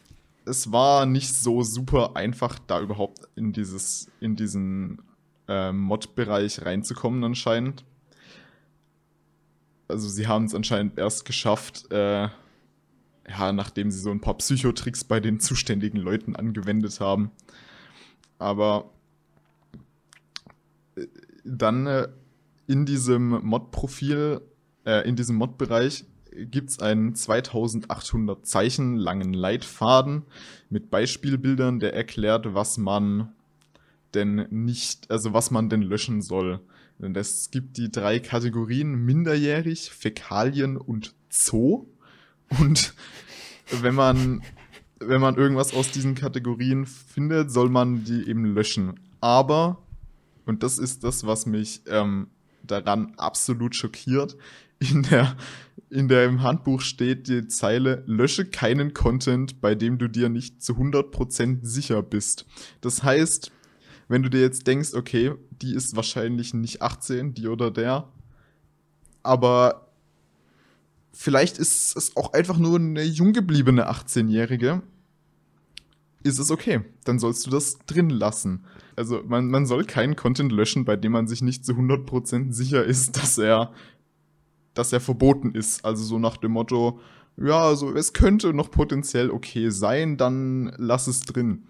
[0.44, 5.02] es war nicht so super einfach, da überhaupt in dieses, in diesen
[5.48, 7.84] äh, Mod-Bereich reinzukommen anscheinend.
[9.88, 12.28] Also sie haben es anscheinend erst geschafft, äh,
[13.28, 17.30] ja, nachdem sie so ein paar Psychotricks bei den zuständigen Leuten angewendet haben.
[18.38, 18.90] Aber
[20.96, 21.06] äh,
[21.44, 22.08] dann äh,
[22.66, 24.40] in diesem Mod-Profil,
[24.84, 26.04] äh, in diesem Mod-Bereich
[26.34, 30.22] gibt es einen 2800 Zeichen langen Leitfaden
[30.70, 33.32] mit Beispielbildern, der erklärt, was man
[34.14, 36.60] denn nicht, also was man denn löschen soll.
[36.98, 41.86] Denn es gibt die drei Kategorien Minderjährig, Fäkalien und Zoo.
[42.60, 42.94] Und
[43.82, 44.42] wenn man,
[45.00, 49.00] wenn man irgendwas aus diesen Kategorien findet, soll man die eben löschen.
[49.20, 49.82] Aber,
[50.46, 52.28] und das ist das, was mich ähm,
[52.62, 54.36] daran absolut schockiert,
[54.78, 55.36] in der,
[55.94, 60.60] in der im Handbuch steht die Zeile, lösche keinen Content, bei dem du dir nicht
[60.60, 62.46] zu 100% sicher bist.
[62.80, 63.52] Das heißt,
[64.08, 68.08] wenn du dir jetzt denkst, okay, die ist wahrscheinlich nicht 18, die oder der,
[69.22, 69.92] aber
[71.12, 74.82] vielleicht ist es auch einfach nur eine jung gebliebene 18-Jährige,
[76.24, 76.80] ist es okay.
[77.04, 78.64] Dann sollst du das drin lassen.
[78.96, 82.84] Also man, man soll keinen Content löschen, bei dem man sich nicht zu 100% sicher
[82.84, 83.72] ist, dass er,
[84.74, 85.84] dass er verboten ist.
[85.84, 87.00] Also so nach dem Motto,
[87.36, 91.64] ja, also es könnte noch potenziell okay sein, dann lass es drin.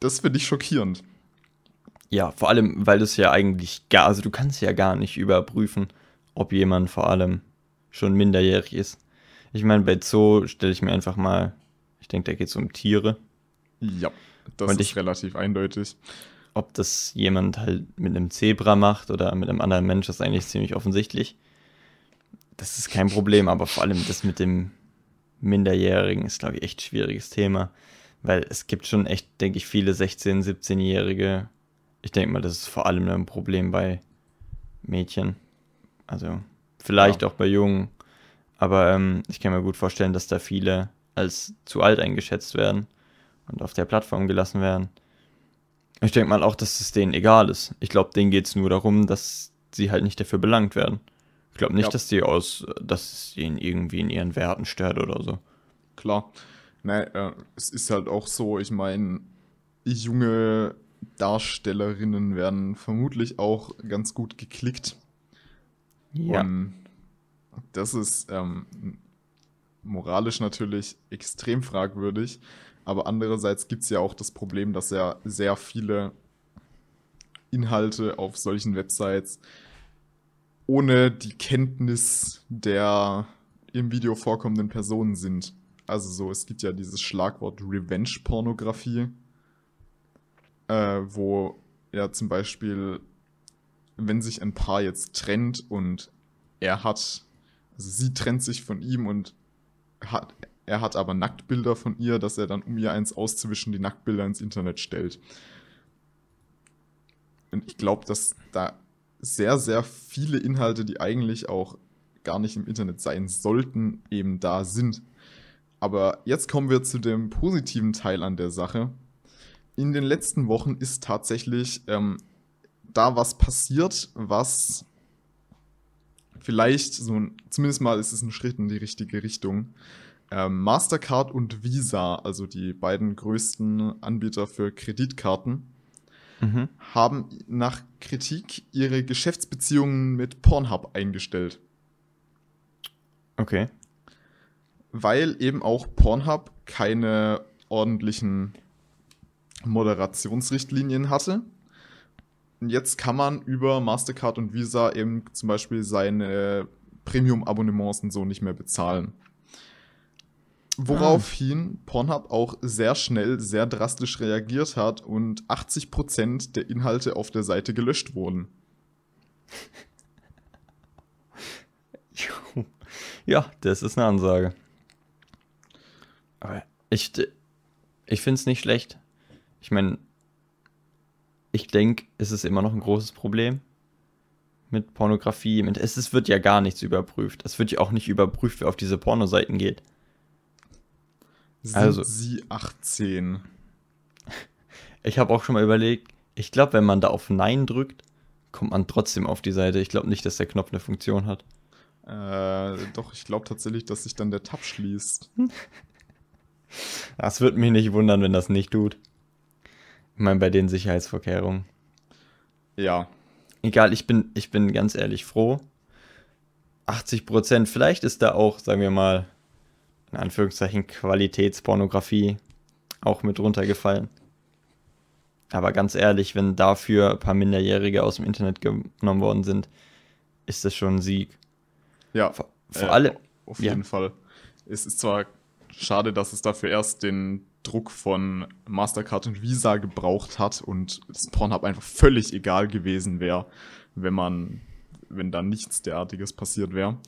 [0.00, 1.02] Das finde ich schockierend.
[2.10, 5.88] Ja, vor allem, weil das ja eigentlich gar, also du kannst ja gar nicht überprüfen,
[6.34, 7.40] ob jemand vor allem
[7.90, 8.98] schon minderjährig ist.
[9.52, 11.54] Ich meine, bei Zoo stelle ich mir einfach mal,
[12.00, 13.16] ich denke, da geht es um Tiere.
[13.80, 14.12] Ja,
[14.56, 15.96] das Und ist ich, relativ eindeutig.
[16.56, 20.46] Ob das jemand halt mit einem Zebra macht oder mit einem anderen Mensch, ist eigentlich
[20.46, 21.36] ziemlich offensichtlich.
[22.56, 24.70] Das ist kein Problem, aber vor allem das mit dem
[25.42, 27.70] Minderjährigen ist, glaube ich, echt ein schwieriges Thema.
[28.22, 31.50] Weil es gibt schon echt, denke ich, viele 16-, 17-Jährige.
[32.00, 34.00] Ich denke mal, das ist vor allem ein Problem bei
[34.80, 35.36] Mädchen.
[36.06, 36.40] Also
[36.82, 37.28] vielleicht ja.
[37.28, 37.88] auch bei Jungen.
[38.56, 42.86] Aber ähm, ich kann mir gut vorstellen, dass da viele als zu alt eingeschätzt werden
[43.52, 44.88] und auf der Plattform gelassen werden.
[46.02, 47.74] Ich denke mal auch, dass es denen egal ist.
[47.80, 51.00] Ich glaube, denen geht es nur darum, dass sie halt nicht dafür belangt werden.
[51.52, 51.90] Ich glaube nicht, ja.
[51.90, 55.38] dass die aus, dass es ihnen irgendwie in ihren Werten stört oder so.
[55.96, 56.30] Klar.
[56.82, 59.20] Nein, äh, es ist halt auch so, ich meine,
[59.84, 60.74] junge
[61.16, 64.96] Darstellerinnen werden vermutlich auch ganz gut geklickt.
[66.12, 66.40] Ja.
[66.40, 66.74] Und
[67.72, 68.66] das ist ähm,
[69.82, 72.40] moralisch natürlich extrem fragwürdig.
[72.86, 76.12] Aber andererseits gibt es ja auch das Problem, dass ja sehr viele
[77.50, 79.38] Inhalte auf solchen Websites
[80.66, 83.26] ohne die Kenntnis der
[83.72, 85.54] im Video vorkommenden Personen sind.
[85.86, 89.08] Also so, es gibt ja dieses Schlagwort Revenge-Pornografie,
[90.68, 91.60] äh, wo
[91.92, 93.00] ja zum Beispiel
[93.96, 96.10] wenn sich ein Paar jetzt trennt und
[96.60, 97.24] er hat,
[97.76, 99.34] also sie trennt sich von ihm und
[100.04, 100.35] hat,
[100.66, 104.26] er hat aber Nacktbilder von ihr, dass er dann, um ihr eins auszuwischen, die Nacktbilder
[104.26, 105.20] ins Internet stellt.
[107.52, 108.78] Und ich glaube, dass da
[109.20, 111.78] sehr, sehr viele Inhalte, die eigentlich auch
[112.24, 115.02] gar nicht im Internet sein sollten, eben da sind.
[115.78, 118.90] Aber jetzt kommen wir zu dem positiven Teil an der Sache.
[119.76, 122.16] In den letzten Wochen ist tatsächlich ähm,
[122.82, 124.84] da was passiert, was
[126.40, 129.74] vielleicht so zumindest mal ist es ein Schritt in die richtige Richtung.
[130.30, 135.72] Ähm, Mastercard und Visa, also die beiden größten Anbieter für Kreditkarten,
[136.40, 136.68] mhm.
[136.94, 141.60] haben nach Kritik ihre Geschäftsbeziehungen mit Pornhub eingestellt.
[143.36, 143.68] Okay.
[144.92, 148.54] Weil eben auch Pornhub keine ordentlichen
[149.64, 151.42] Moderationsrichtlinien hatte
[152.60, 156.66] und jetzt kann man über Mastercard und Visa eben zum Beispiel seine
[157.04, 159.12] Premium-Abonnements und so nicht mehr bezahlen.
[160.78, 167.42] Woraufhin Pornhub auch sehr schnell, sehr drastisch reagiert hat und 80% der Inhalte auf der
[167.42, 168.48] Seite gelöscht wurden.
[173.26, 174.54] Ja, das ist eine Ansage.
[176.38, 177.12] Aber ich,
[178.06, 178.98] ich finde es nicht schlecht.
[179.60, 179.98] Ich meine,
[181.50, 183.60] ich denke, es ist immer noch ein großes Problem
[184.70, 185.60] mit Pornografie.
[185.76, 187.42] Es ist, wird ja gar nichts überprüft.
[187.44, 189.82] Es wird ja auch nicht überprüft, wer auf diese Pornoseiten geht.
[191.66, 193.40] Sind also, sie 18?
[195.02, 198.02] Ich habe auch schon mal überlegt, ich glaube, wenn man da auf Nein drückt,
[198.50, 199.78] kommt man trotzdem auf die Seite.
[199.78, 201.44] Ich glaube nicht, dass der Knopf eine Funktion hat.
[202.06, 205.30] Äh, doch, ich glaube tatsächlich, dass sich dann der Tab schließt.
[207.16, 208.98] Das würde mich nicht wundern, wenn das nicht tut.
[210.16, 211.64] Ich meine, bei den Sicherheitsvorkehrungen.
[212.74, 213.08] Ja.
[213.62, 215.60] Egal, ich bin, ich bin ganz ehrlich froh.
[216.86, 219.26] 80 Prozent, vielleicht ist da auch, sagen wir mal,
[220.12, 222.36] in Anführungszeichen Qualitätspornografie
[223.00, 224.08] auch mit runtergefallen.
[225.50, 229.68] Aber ganz ehrlich, wenn dafür ein paar Minderjährige aus dem Internet genommen worden sind,
[230.46, 231.38] ist das schon ein Sieg.
[232.12, 233.16] Ja, vor, vor äh, allem.
[233.46, 233.84] Auf jeden ja.
[233.84, 234.12] Fall.
[234.66, 235.26] Es ist zwar
[235.70, 241.26] schade, dass es dafür erst den Druck von Mastercard und Visa gebraucht hat und das
[241.30, 243.46] Pornhub einfach völlig egal gewesen wäre,
[243.94, 244.60] wenn man,
[245.08, 246.98] wenn da nichts derartiges passiert wäre.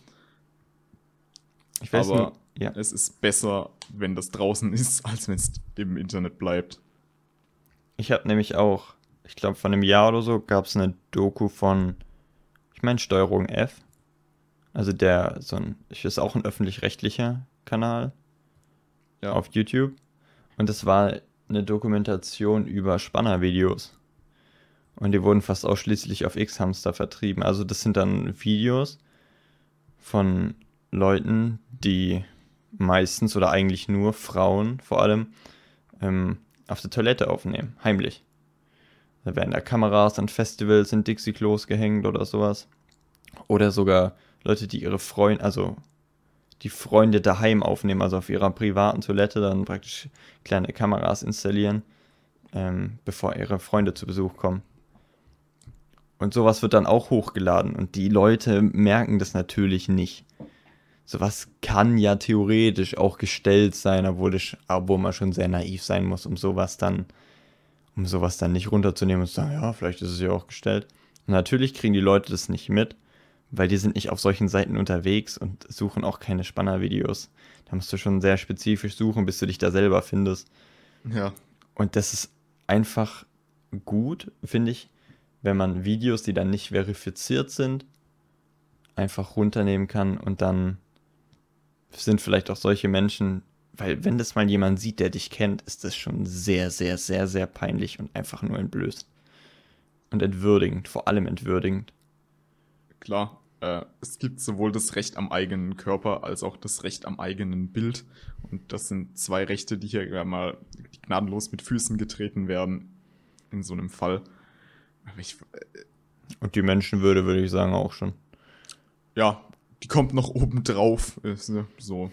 [1.81, 2.73] Ich weiß aber nur, ja.
[2.75, 6.81] es ist besser, wenn das draußen ist, als wenn es im Internet bleibt.
[7.97, 8.95] Ich habe nämlich auch,
[9.25, 11.97] ich glaube, vor einem Jahr oder so gab es eine Doku von,
[12.75, 13.81] ich meine, Steuerung F.
[14.73, 18.13] Also der, so ein, ist auch ein öffentlich-rechtlicher Kanal
[19.23, 19.33] ja.
[19.33, 19.93] auf YouTube.
[20.57, 21.15] Und das war
[21.49, 23.99] eine Dokumentation über Spannervideos.
[24.97, 27.43] Und die wurden fast ausschließlich auf X-Hamster vertrieben.
[27.43, 28.99] Also das sind dann Videos
[29.97, 30.55] von
[30.91, 32.25] Leuten, die
[32.77, 35.29] meistens oder eigentlich nur Frauen vor allem
[36.01, 38.25] ähm, auf der Toilette aufnehmen, heimlich.
[39.25, 42.69] Da werden da Kameras an Festivals in Dixie-Klos gehängt oder sowas.
[43.47, 45.77] Oder sogar Leute, die ihre Freunde, also
[46.63, 50.09] die Freunde daheim aufnehmen, also auf ihrer privaten Toilette dann praktisch
[50.45, 51.83] kleine Kameras installieren,
[52.53, 54.63] ähm, bevor ihre Freunde zu Besuch kommen.
[56.19, 60.25] Und sowas wird dann auch hochgeladen und die Leute merken das natürlich nicht.
[61.11, 66.05] Sowas kann ja theoretisch auch gestellt sein, obwohl, ich, obwohl man schon sehr naiv sein
[66.05, 67.07] muss, um sowas dann,
[67.97, 70.87] um sowas dann nicht runterzunehmen und zu sagen, ja, vielleicht ist es ja auch gestellt.
[71.27, 72.95] Und natürlich kriegen die Leute das nicht mit,
[73.51, 77.31] weil die sind nicht auf solchen Seiten unterwegs und suchen auch keine Spannervideos.
[77.65, 80.51] Da musst du schon sehr spezifisch suchen, bis du dich da selber findest.
[81.11, 81.33] Ja.
[81.75, 82.31] Und das ist
[82.67, 83.25] einfach
[83.87, 84.91] gut, finde ich,
[85.41, 87.87] wenn man Videos, die dann nicht verifiziert sind,
[88.95, 90.77] einfach runternehmen kann und dann
[91.91, 95.85] sind vielleicht auch solche Menschen, weil wenn das mal jemand sieht, der dich kennt, ist
[95.85, 99.09] das schon sehr, sehr, sehr, sehr peinlich und einfach nur entblößt.
[100.11, 101.93] Und entwürdigend, vor allem entwürdigend.
[102.99, 107.21] Klar, äh, es gibt sowohl das Recht am eigenen Körper als auch das Recht am
[107.21, 108.05] eigenen Bild.
[108.51, 110.57] Und das sind zwei Rechte, die hier mal
[111.03, 112.95] gnadenlos mit Füßen getreten werden
[113.51, 114.23] in so einem Fall.
[115.19, 115.85] Ich, äh,
[116.41, 118.13] Und die Menschenwürde würde ich sagen auch schon.
[119.15, 119.45] Ja,
[119.83, 121.21] die kommt noch oben drauf.
[121.79, 122.11] So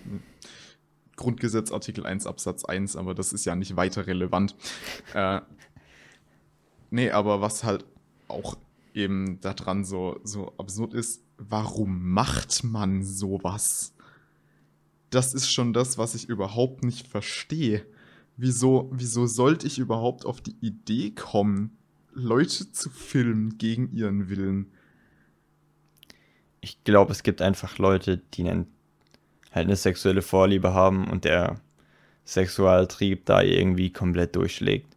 [1.15, 4.55] Grundgesetz Artikel 1 Absatz 1, aber das ist ja nicht weiter relevant.
[5.13, 5.41] äh,
[6.91, 7.85] nee, aber was halt
[8.27, 8.57] auch
[8.93, 13.93] eben daran so, so absurd ist, warum macht man sowas?
[15.09, 17.85] Das ist schon das, was ich überhaupt nicht verstehe.
[18.37, 21.77] Wieso, wieso sollte ich überhaupt auf die Idee kommen,
[22.13, 24.71] Leute zu filmen gegen ihren Willen.
[26.65, 28.65] Ich glaube, es gibt einfach Leute, die einen,
[29.51, 31.61] halt eine sexuelle Vorliebe haben und der
[32.25, 34.87] Sexualtrieb da irgendwie komplett durchschlägt.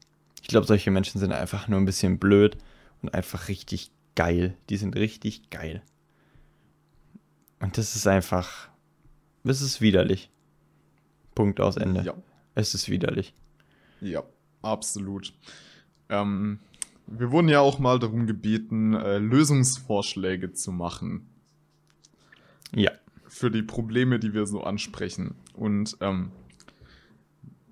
[0.41, 2.57] Ich glaube, solche Menschen sind einfach nur ein bisschen blöd
[3.03, 4.57] und einfach richtig geil.
[4.71, 5.83] Die sind richtig geil.
[7.61, 8.71] Und das ist einfach.
[9.45, 10.31] Es ist widerlich.
[11.35, 12.03] Punkt aus Ende.
[12.03, 12.15] Ja.
[12.55, 13.35] Es ist widerlich.
[14.01, 14.23] Ja,
[14.63, 15.35] absolut.
[16.09, 16.61] Ähm,
[17.07, 21.29] wir wurden ja auch mal darum gebeten, äh, Lösungsvorschläge zu machen.
[22.75, 22.91] Ja.
[23.27, 25.35] Für die Probleme, die wir so ansprechen.
[25.55, 26.33] Und ähm,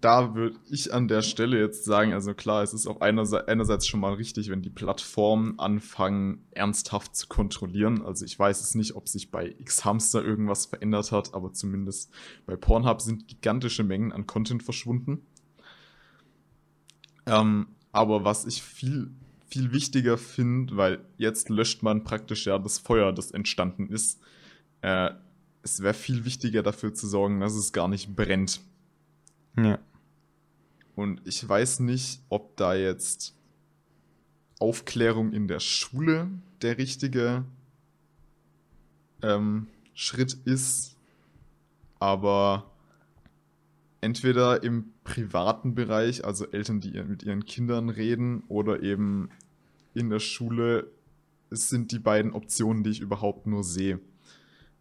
[0.00, 4.00] da würde ich an der Stelle jetzt sagen, also klar, es ist auch einerseits, schon
[4.00, 8.02] mal richtig, wenn die Plattformen anfangen, ernsthaft zu kontrollieren.
[8.02, 12.12] Also ich weiß es nicht, ob sich bei X-Hamster irgendwas verändert hat, aber zumindest
[12.44, 15.26] bei Pornhub sind gigantische Mengen an Content verschwunden.
[17.24, 19.11] Ähm, aber was ich viel
[19.48, 24.20] viel wichtiger finde, weil jetzt löscht man praktisch ja das Feuer, das entstanden ist.
[24.82, 25.10] Äh,
[25.62, 28.60] es wäre viel wichtiger dafür zu sorgen, dass es gar nicht brennt.
[29.56, 29.78] Ja.
[30.94, 33.34] Und ich weiß nicht, ob da jetzt
[34.58, 36.28] Aufklärung in der Schule
[36.62, 37.44] der richtige
[39.22, 40.96] ähm, Schritt ist,
[41.98, 42.70] aber
[44.00, 49.30] entweder im privaten Bereich, also Eltern, die mit ihren Kindern reden, oder eben
[49.94, 50.90] in der Schule,
[51.50, 54.00] es sind die beiden Optionen, die ich überhaupt nur sehe.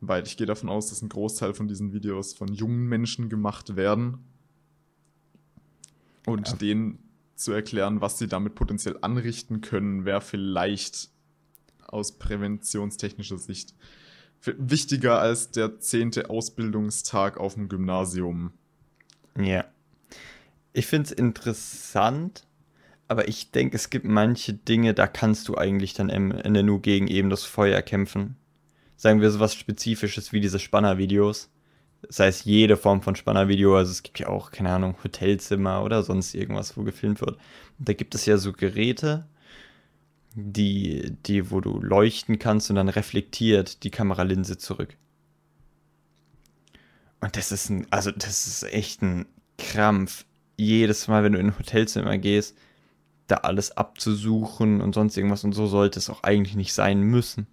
[0.07, 3.75] Weil ich gehe davon aus, dass ein Großteil von diesen Videos von jungen Menschen gemacht
[3.75, 4.19] werden.
[6.25, 6.55] Und ja.
[6.55, 6.99] denen
[7.35, 11.09] zu erklären, was sie damit potenziell anrichten können, wäre vielleicht
[11.87, 13.75] aus präventionstechnischer Sicht
[14.41, 18.53] wichtiger als der zehnte Ausbildungstag auf dem Gymnasium.
[19.39, 19.65] Ja.
[20.73, 22.45] Ich finde es interessant,
[23.07, 26.81] aber ich denke, es gibt manche Dinge, da kannst du eigentlich dann am Ende nur
[26.81, 28.35] gegen eben das Feuer kämpfen.
[28.97, 31.49] Sagen wir so was Spezifisches wie diese Spannervideos.
[32.07, 36.03] Das heißt, jede Form von Spannervideo, also es gibt ja auch, keine Ahnung, Hotelzimmer oder
[36.03, 37.37] sonst irgendwas, wo gefilmt wird.
[37.79, 39.25] da gibt es ja so Geräte,
[40.35, 44.97] die, die, wo du leuchten kannst und dann reflektiert die Kameralinse zurück.
[47.21, 49.25] Und das ist ein, also das ist echt ein
[49.57, 50.25] Krampf.
[50.57, 52.55] Jedes Mal, wenn du in ein Hotelzimmer gehst,
[53.27, 57.47] da alles abzusuchen und sonst irgendwas und so sollte es auch eigentlich nicht sein müssen.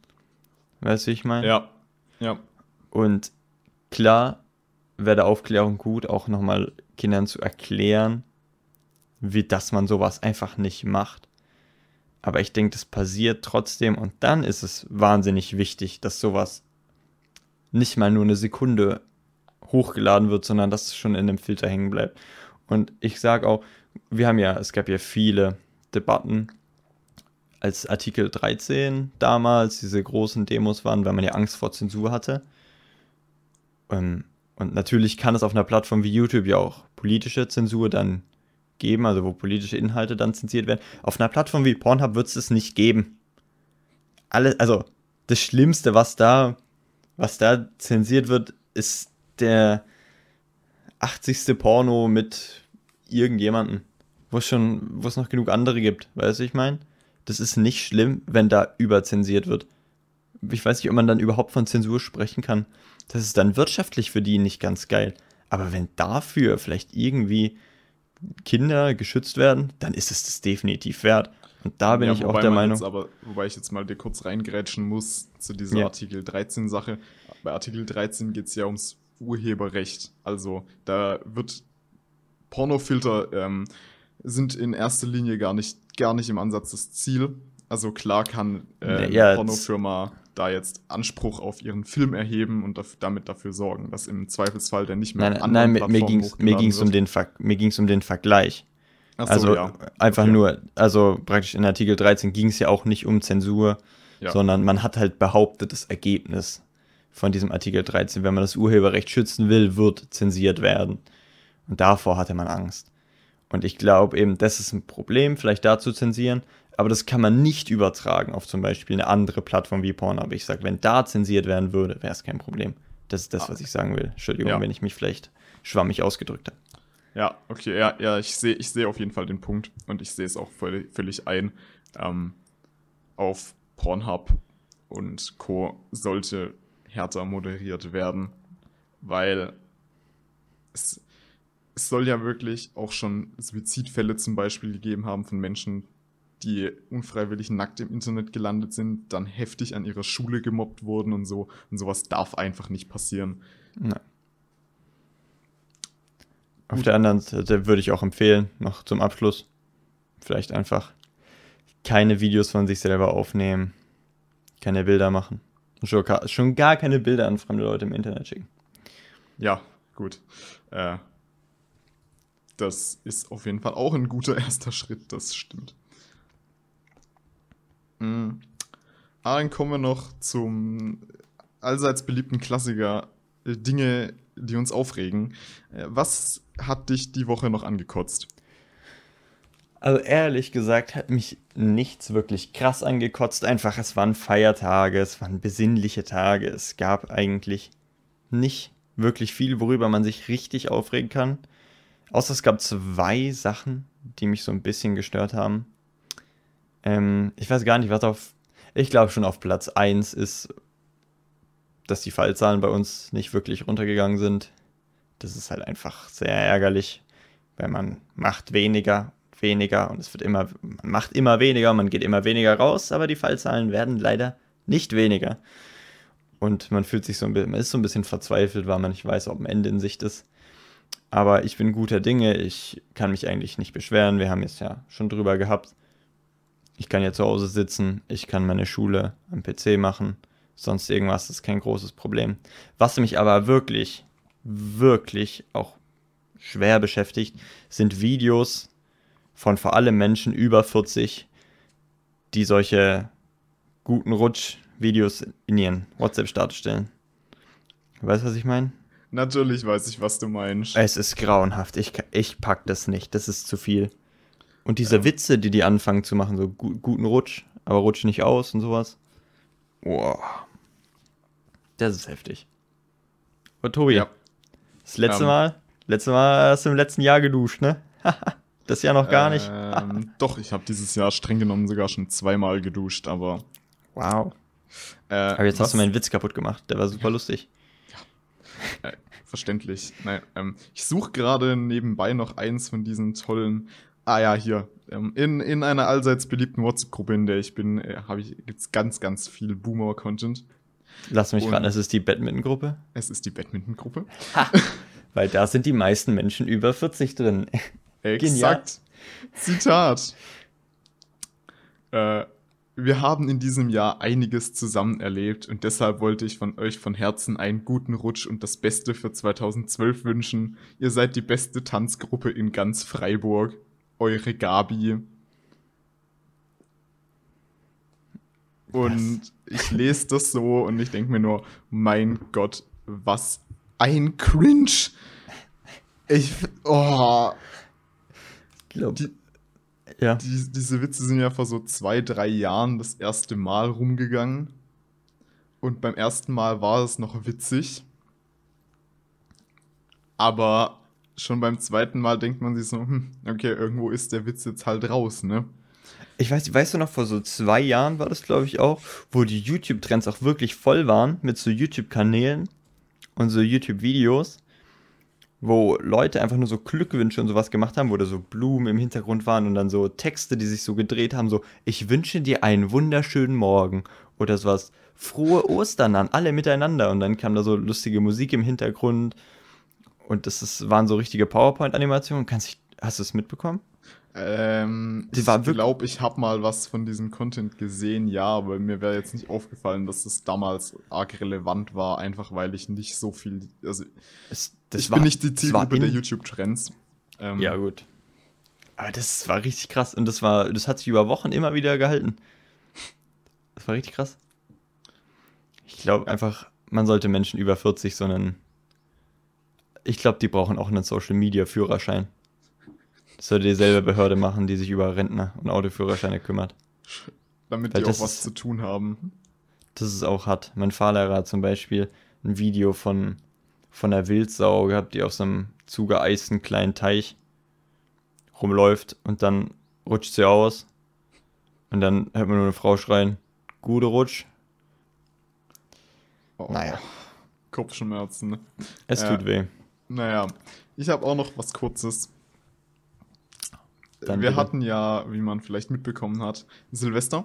[0.82, 1.46] Weißt du, wie ich meine?
[1.46, 1.68] Ja.
[2.20, 2.38] Ja.
[2.90, 3.32] Und
[3.90, 4.44] klar,
[4.98, 8.24] wäre der Aufklärung gut, auch nochmal Kindern zu erklären,
[9.20, 11.28] wie dass man sowas einfach nicht macht.
[12.20, 16.62] Aber ich denke, das passiert trotzdem und dann ist es wahnsinnig wichtig, dass sowas
[17.72, 19.00] nicht mal nur eine Sekunde
[19.66, 22.20] hochgeladen wird, sondern dass es schon in dem Filter hängen bleibt.
[22.66, 23.64] Und ich sage auch,
[24.10, 25.56] wir haben ja, es gab ja viele
[25.94, 26.48] Debatten,
[27.62, 32.42] als Artikel 13 damals diese großen Demos waren, weil man ja Angst vor Zensur hatte.
[33.88, 34.24] Ähm,
[34.56, 38.22] und natürlich kann es auf einer Plattform wie YouTube ja auch politische Zensur dann
[38.78, 40.80] geben, also wo politische Inhalte dann zensiert werden.
[41.04, 43.18] Auf einer Plattform wie Pornhub wird es es nicht geben.
[44.28, 44.84] Alle, also
[45.28, 46.56] das Schlimmste, was da,
[47.16, 49.84] was da zensiert wird, ist der
[50.98, 51.56] 80.
[51.60, 52.62] Porno mit
[53.08, 53.82] irgendjemanden,
[54.32, 56.80] wo es schon, wo es noch genug andere gibt, weißt du, ich meine?
[57.24, 59.66] Das ist nicht schlimm, wenn da überzensiert wird.
[60.50, 62.66] Ich weiß nicht, ob man dann überhaupt von Zensur sprechen kann.
[63.08, 65.14] Das ist dann wirtschaftlich für die nicht ganz geil.
[65.50, 67.58] Aber wenn dafür vielleicht irgendwie
[68.44, 71.30] Kinder geschützt werden, dann ist es das definitiv wert.
[71.64, 72.82] Und da bin ja, ich auch der Meinung.
[72.82, 75.84] aber, wobei ich jetzt mal dir kurz reingrätschen muss zu dieser ja.
[75.84, 76.98] Artikel 13 Sache.
[77.42, 80.12] Bei Artikel 13 geht es ja ums Urheberrecht.
[80.24, 81.62] Also da wird
[82.50, 83.64] Pornofilter ähm,
[84.24, 87.36] sind in erster Linie gar nicht, gar nicht im Ansatz das Ziel.
[87.68, 92.78] Also klar kann äh, ja, eine Pornofirma da jetzt Anspruch auf ihren Film erheben und
[92.78, 96.38] dafür, damit dafür sorgen, dass im Zweifelsfall der nicht mehr nein, nein, mir, mir ging's,
[96.38, 97.06] mir ging's um den
[97.38, 98.66] mir ging's um den Vergleich.
[99.18, 99.72] So, also ja.
[99.98, 100.32] einfach okay.
[100.32, 103.78] nur, also praktisch in Artikel 13 ging es ja auch nicht um Zensur,
[104.20, 104.32] ja.
[104.32, 106.62] sondern man hat halt behauptet, das Ergebnis
[107.10, 110.98] von diesem Artikel 13, wenn man das Urheberrecht schützen will, wird zensiert werden.
[111.68, 112.91] Und davor hatte man Angst.
[113.52, 116.42] Und ich glaube eben, das ist ein Problem, vielleicht da zu zensieren,
[116.76, 120.32] aber das kann man nicht übertragen auf zum Beispiel eine andere Plattform wie Pornhub.
[120.32, 122.74] Ich sage, wenn da zensiert werden würde, wäre es kein Problem.
[123.08, 123.52] Das ist das, ah.
[123.52, 124.06] was ich sagen will.
[124.06, 124.60] Entschuldigung, ja.
[124.60, 125.30] wenn ich mich vielleicht
[125.62, 126.58] schwammig ausgedrückt habe.
[127.14, 130.12] Ja, okay, ja, ja, ich sehe ich seh auf jeden Fall den Punkt und ich
[130.12, 131.52] sehe es auch völlig, völlig ein.
[131.98, 132.32] Ähm,
[133.16, 134.30] auf Pornhub
[134.88, 135.78] und Co.
[135.90, 136.54] sollte
[136.88, 138.30] härter moderiert werden,
[139.02, 139.52] weil
[140.72, 141.01] es,
[141.74, 145.84] es soll ja wirklich auch schon Suizidfälle zum Beispiel gegeben haben von Menschen,
[146.42, 151.24] die unfreiwillig nackt im Internet gelandet sind, dann heftig an ihrer Schule gemobbt wurden und
[151.24, 151.48] so.
[151.70, 153.42] Und sowas darf einfach nicht passieren.
[153.78, 154.00] Nein.
[156.68, 159.46] Auf der anderen Seite würde ich auch empfehlen, noch zum Abschluss,
[160.20, 160.92] vielleicht einfach
[161.84, 163.74] keine Videos von sich selber aufnehmen,
[164.60, 165.40] keine Bilder machen.
[165.84, 168.48] Schon, schon gar keine Bilder an fremde Leute im Internet schicken.
[169.36, 169.60] Ja,
[169.96, 170.20] gut.
[170.70, 170.96] Äh,
[172.56, 175.74] das ist auf jeden Fall auch ein guter erster Schritt, das stimmt.
[177.98, 178.40] Mhm.
[179.22, 181.02] dann kommen wir noch zum
[181.60, 183.08] allseits beliebten Klassiker
[183.44, 185.34] äh, Dinge, die uns aufregen.
[185.72, 188.28] Äh, was hat dich die Woche noch angekotzt?
[189.78, 193.44] Also ehrlich gesagt hat mich nichts wirklich krass angekotzt.
[193.44, 196.46] Einfach, es waren Feiertage, es waren besinnliche Tage.
[196.46, 197.70] Es gab eigentlich
[198.30, 201.38] nicht wirklich viel, worüber man sich richtig aufregen kann.
[202.12, 203.88] Außer es gab zwei Sachen,
[204.18, 205.66] die mich so ein bisschen gestört haben.
[206.82, 208.34] Ähm, ich weiß gar nicht, was auf.
[208.74, 210.48] Ich glaube schon auf Platz 1 ist,
[211.86, 214.52] dass die Fallzahlen bei uns nicht wirklich runtergegangen sind.
[215.18, 217.02] Das ist halt einfach sehr ärgerlich,
[217.56, 222.02] weil man macht weniger, weniger und es wird immer, man macht immer weniger, man geht
[222.02, 224.36] immer weniger raus, aber die Fallzahlen werden leider
[224.66, 225.38] nicht weniger.
[226.38, 228.90] Und man fühlt sich so ein bisschen, man ist so ein bisschen verzweifelt, weil man
[228.90, 230.26] nicht weiß, ob ein Ende in Sicht ist.
[231.10, 234.18] Aber ich bin guter Dinge, ich kann mich eigentlich nicht beschweren.
[234.18, 235.74] Wir haben es ja schon drüber gehabt.
[236.78, 240.16] Ich kann ja zu Hause sitzen, ich kann meine Schule am PC machen,
[240.56, 242.36] sonst irgendwas ist kein großes Problem.
[242.78, 244.04] Was mich aber wirklich,
[244.42, 245.74] wirklich auch
[246.38, 247.36] schwer beschäftigt,
[247.68, 248.70] sind Videos
[249.34, 251.28] von vor allem Menschen über 40,
[252.34, 253.10] die solche
[253.84, 256.90] guten Rutsch-Videos in ihren WhatsApp-Status stellen.
[258.00, 258.72] Weißt du, was ich meine?
[259.12, 260.74] Natürlich weiß ich, was du meinst.
[260.74, 261.76] Es ist grauenhaft.
[261.76, 263.14] Ich, ich pack das nicht.
[263.14, 263.90] Das ist zu viel.
[264.64, 265.04] Und diese ja.
[265.04, 268.62] Witze, die die anfangen zu machen, so gu guten Rutsch, aber rutsch nicht aus und
[268.62, 268.96] sowas.
[269.82, 270.18] Boah.
[271.76, 272.46] Das ist heftig.
[273.60, 274.08] Und Tobi, ja.
[274.82, 275.56] das letzte um, Mal,
[275.86, 277.82] letzte Mal hast du im letzten Jahr geduscht, ne?
[278.66, 279.50] das Jahr noch gar nicht.
[279.52, 283.44] ähm, doch, ich habe dieses Jahr streng genommen sogar schon zweimal geduscht, aber.
[283.94, 284.32] Wow.
[285.10, 285.66] Äh, aber jetzt was?
[285.66, 286.64] hast du meinen Witz kaputt gemacht.
[286.70, 287.50] Der war super lustig.
[288.82, 288.92] Äh,
[289.24, 289.92] verständlich.
[290.04, 293.68] Nein, ähm, ich suche gerade nebenbei noch eins von diesen tollen
[294.04, 294.68] Ah ja, hier.
[294.90, 298.72] Ähm, in, in einer allseits beliebten WhatsApp-Gruppe, in der ich bin, äh, ich, gibt es
[298.72, 300.44] ganz, ganz viel Boomer-Content.
[301.10, 302.76] Lass mich raten, es ist die Badminton-Gruppe?
[302.94, 304.06] Es ist die Badminton-Gruppe.
[305.14, 307.46] Weil da sind die meisten Menschen über 40 drin.
[308.02, 308.80] Exakt.
[309.34, 310.14] Zitat.
[311.92, 312.24] Äh,
[312.74, 316.94] wir haben in diesem Jahr einiges zusammen erlebt und deshalb wollte ich von euch von
[316.94, 320.56] Herzen einen guten Rutsch und das Beste für 2012 wünschen.
[320.78, 323.54] Ihr seid die beste Tanzgruppe in ganz Freiburg.
[323.98, 324.98] Eure Gabi.
[328.72, 329.32] Und was?
[329.46, 333.40] ich lese das so und ich denke mir nur, mein Gott, was
[333.76, 334.70] ein Cringe.
[336.08, 336.32] Ich,
[336.64, 337.32] oh.
[338.68, 339.10] Ich glaube, die,
[340.02, 340.16] ja.
[340.16, 344.48] Die, diese Witze sind ja vor so zwei, drei Jahren das erste Mal rumgegangen.
[345.60, 347.84] Und beim ersten Mal war es noch witzig.
[350.16, 350.80] Aber
[351.16, 354.66] schon beim zweiten Mal denkt man sich so, hm, okay, irgendwo ist der Witz jetzt
[354.66, 355.44] halt raus, ne?
[356.18, 358.80] Ich weiß, weißt du noch, vor so zwei Jahren war das, glaube ich, auch,
[359.10, 362.48] wo die YouTube-Trends auch wirklich voll waren mit so YouTube-Kanälen
[363.14, 364.38] und so YouTube-Videos
[365.42, 368.78] wo Leute einfach nur so Glückwünsche und sowas gemacht haben, wo da so Blumen im
[368.78, 372.44] Hintergrund waren und dann so Texte, die sich so gedreht haben, so ich wünsche dir
[372.44, 373.82] einen wunderschönen Morgen
[374.18, 374.70] oder sowas.
[374.94, 379.16] Frohe Ostern an alle miteinander und dann kam da so lustige Musik im Hintergrund
[380.06, 382.24] und das ist, waren so richtige PowerPoint-Animationen.
[382.80, 383.60] hast du es mitbekommen?
[384.14, 388.94] Ähm, ich glaube, ich habe mal was von diesem Content gesehen, ja, aber mir wäre
[388.94, 393.48] jetzt nicht aufgefallen, dass es damals arg relevant war, einfach weil ich nicht so viel,
[393.64, 393.84] also
[394.30, 396.72] es, ich war, bin nicht die Zielgruppe der YouTube-Trends.
[397.18, 397.84] Ähm, ja, gut.
[398.76, 401.78] Aber das war richtig krass und das war, das hat sich über Wochen immer wieder
[401.78, 402.16] gehalten.
[403.54, 404.16] Das war richtig krass.
[405.66, 408.36] Ich glaube einfach, man sollte Menschen über 40 so einen,
[409.84, 412.08] ich glaube, die brauchen auch einen Social-Media-Führerschein.
[413.16, 416.54] Das sollte dieselbe Behörde machen, die sich über Rentner und Autoführerscheine kümmert.
[417.50, 419.12] Damit Weil die auch was ist, zu tun haben.
[419.74, 420.52] Das ist auch hart.
[420.54, 421.90] Mein Fahrlehrer hat zum Beispiel
[422.24, 423.16] ein Video von,
[423.72, 427.16] von einer Wildsau gehabt, die auf so einem zugeeisten kleinen Teich
[428.40, 429.50] rumläuft und dann
[429.88, 430.66] rutscht sie aus.
[431.70, 433.16] Und dann hört man nur eine Frau schreien,
[433.62, 434.26] gute Rutsch.
[436.36, 436.78] Oh, naja.
[437.50, 438.30] Kopfschmerzen.
[438.30, 438.38] Ne?
[438.86, 439.44] Es äh, tut weh.
[439.88, 440.26] Naja,
[440.76, 442.10] ich habe auch noch was Kurzes.
[444.00, 444.40] Dann wir bitte.
[444.40, 447.24] hatten ja, wie man vielleicht mitbekommen hat, Silvester.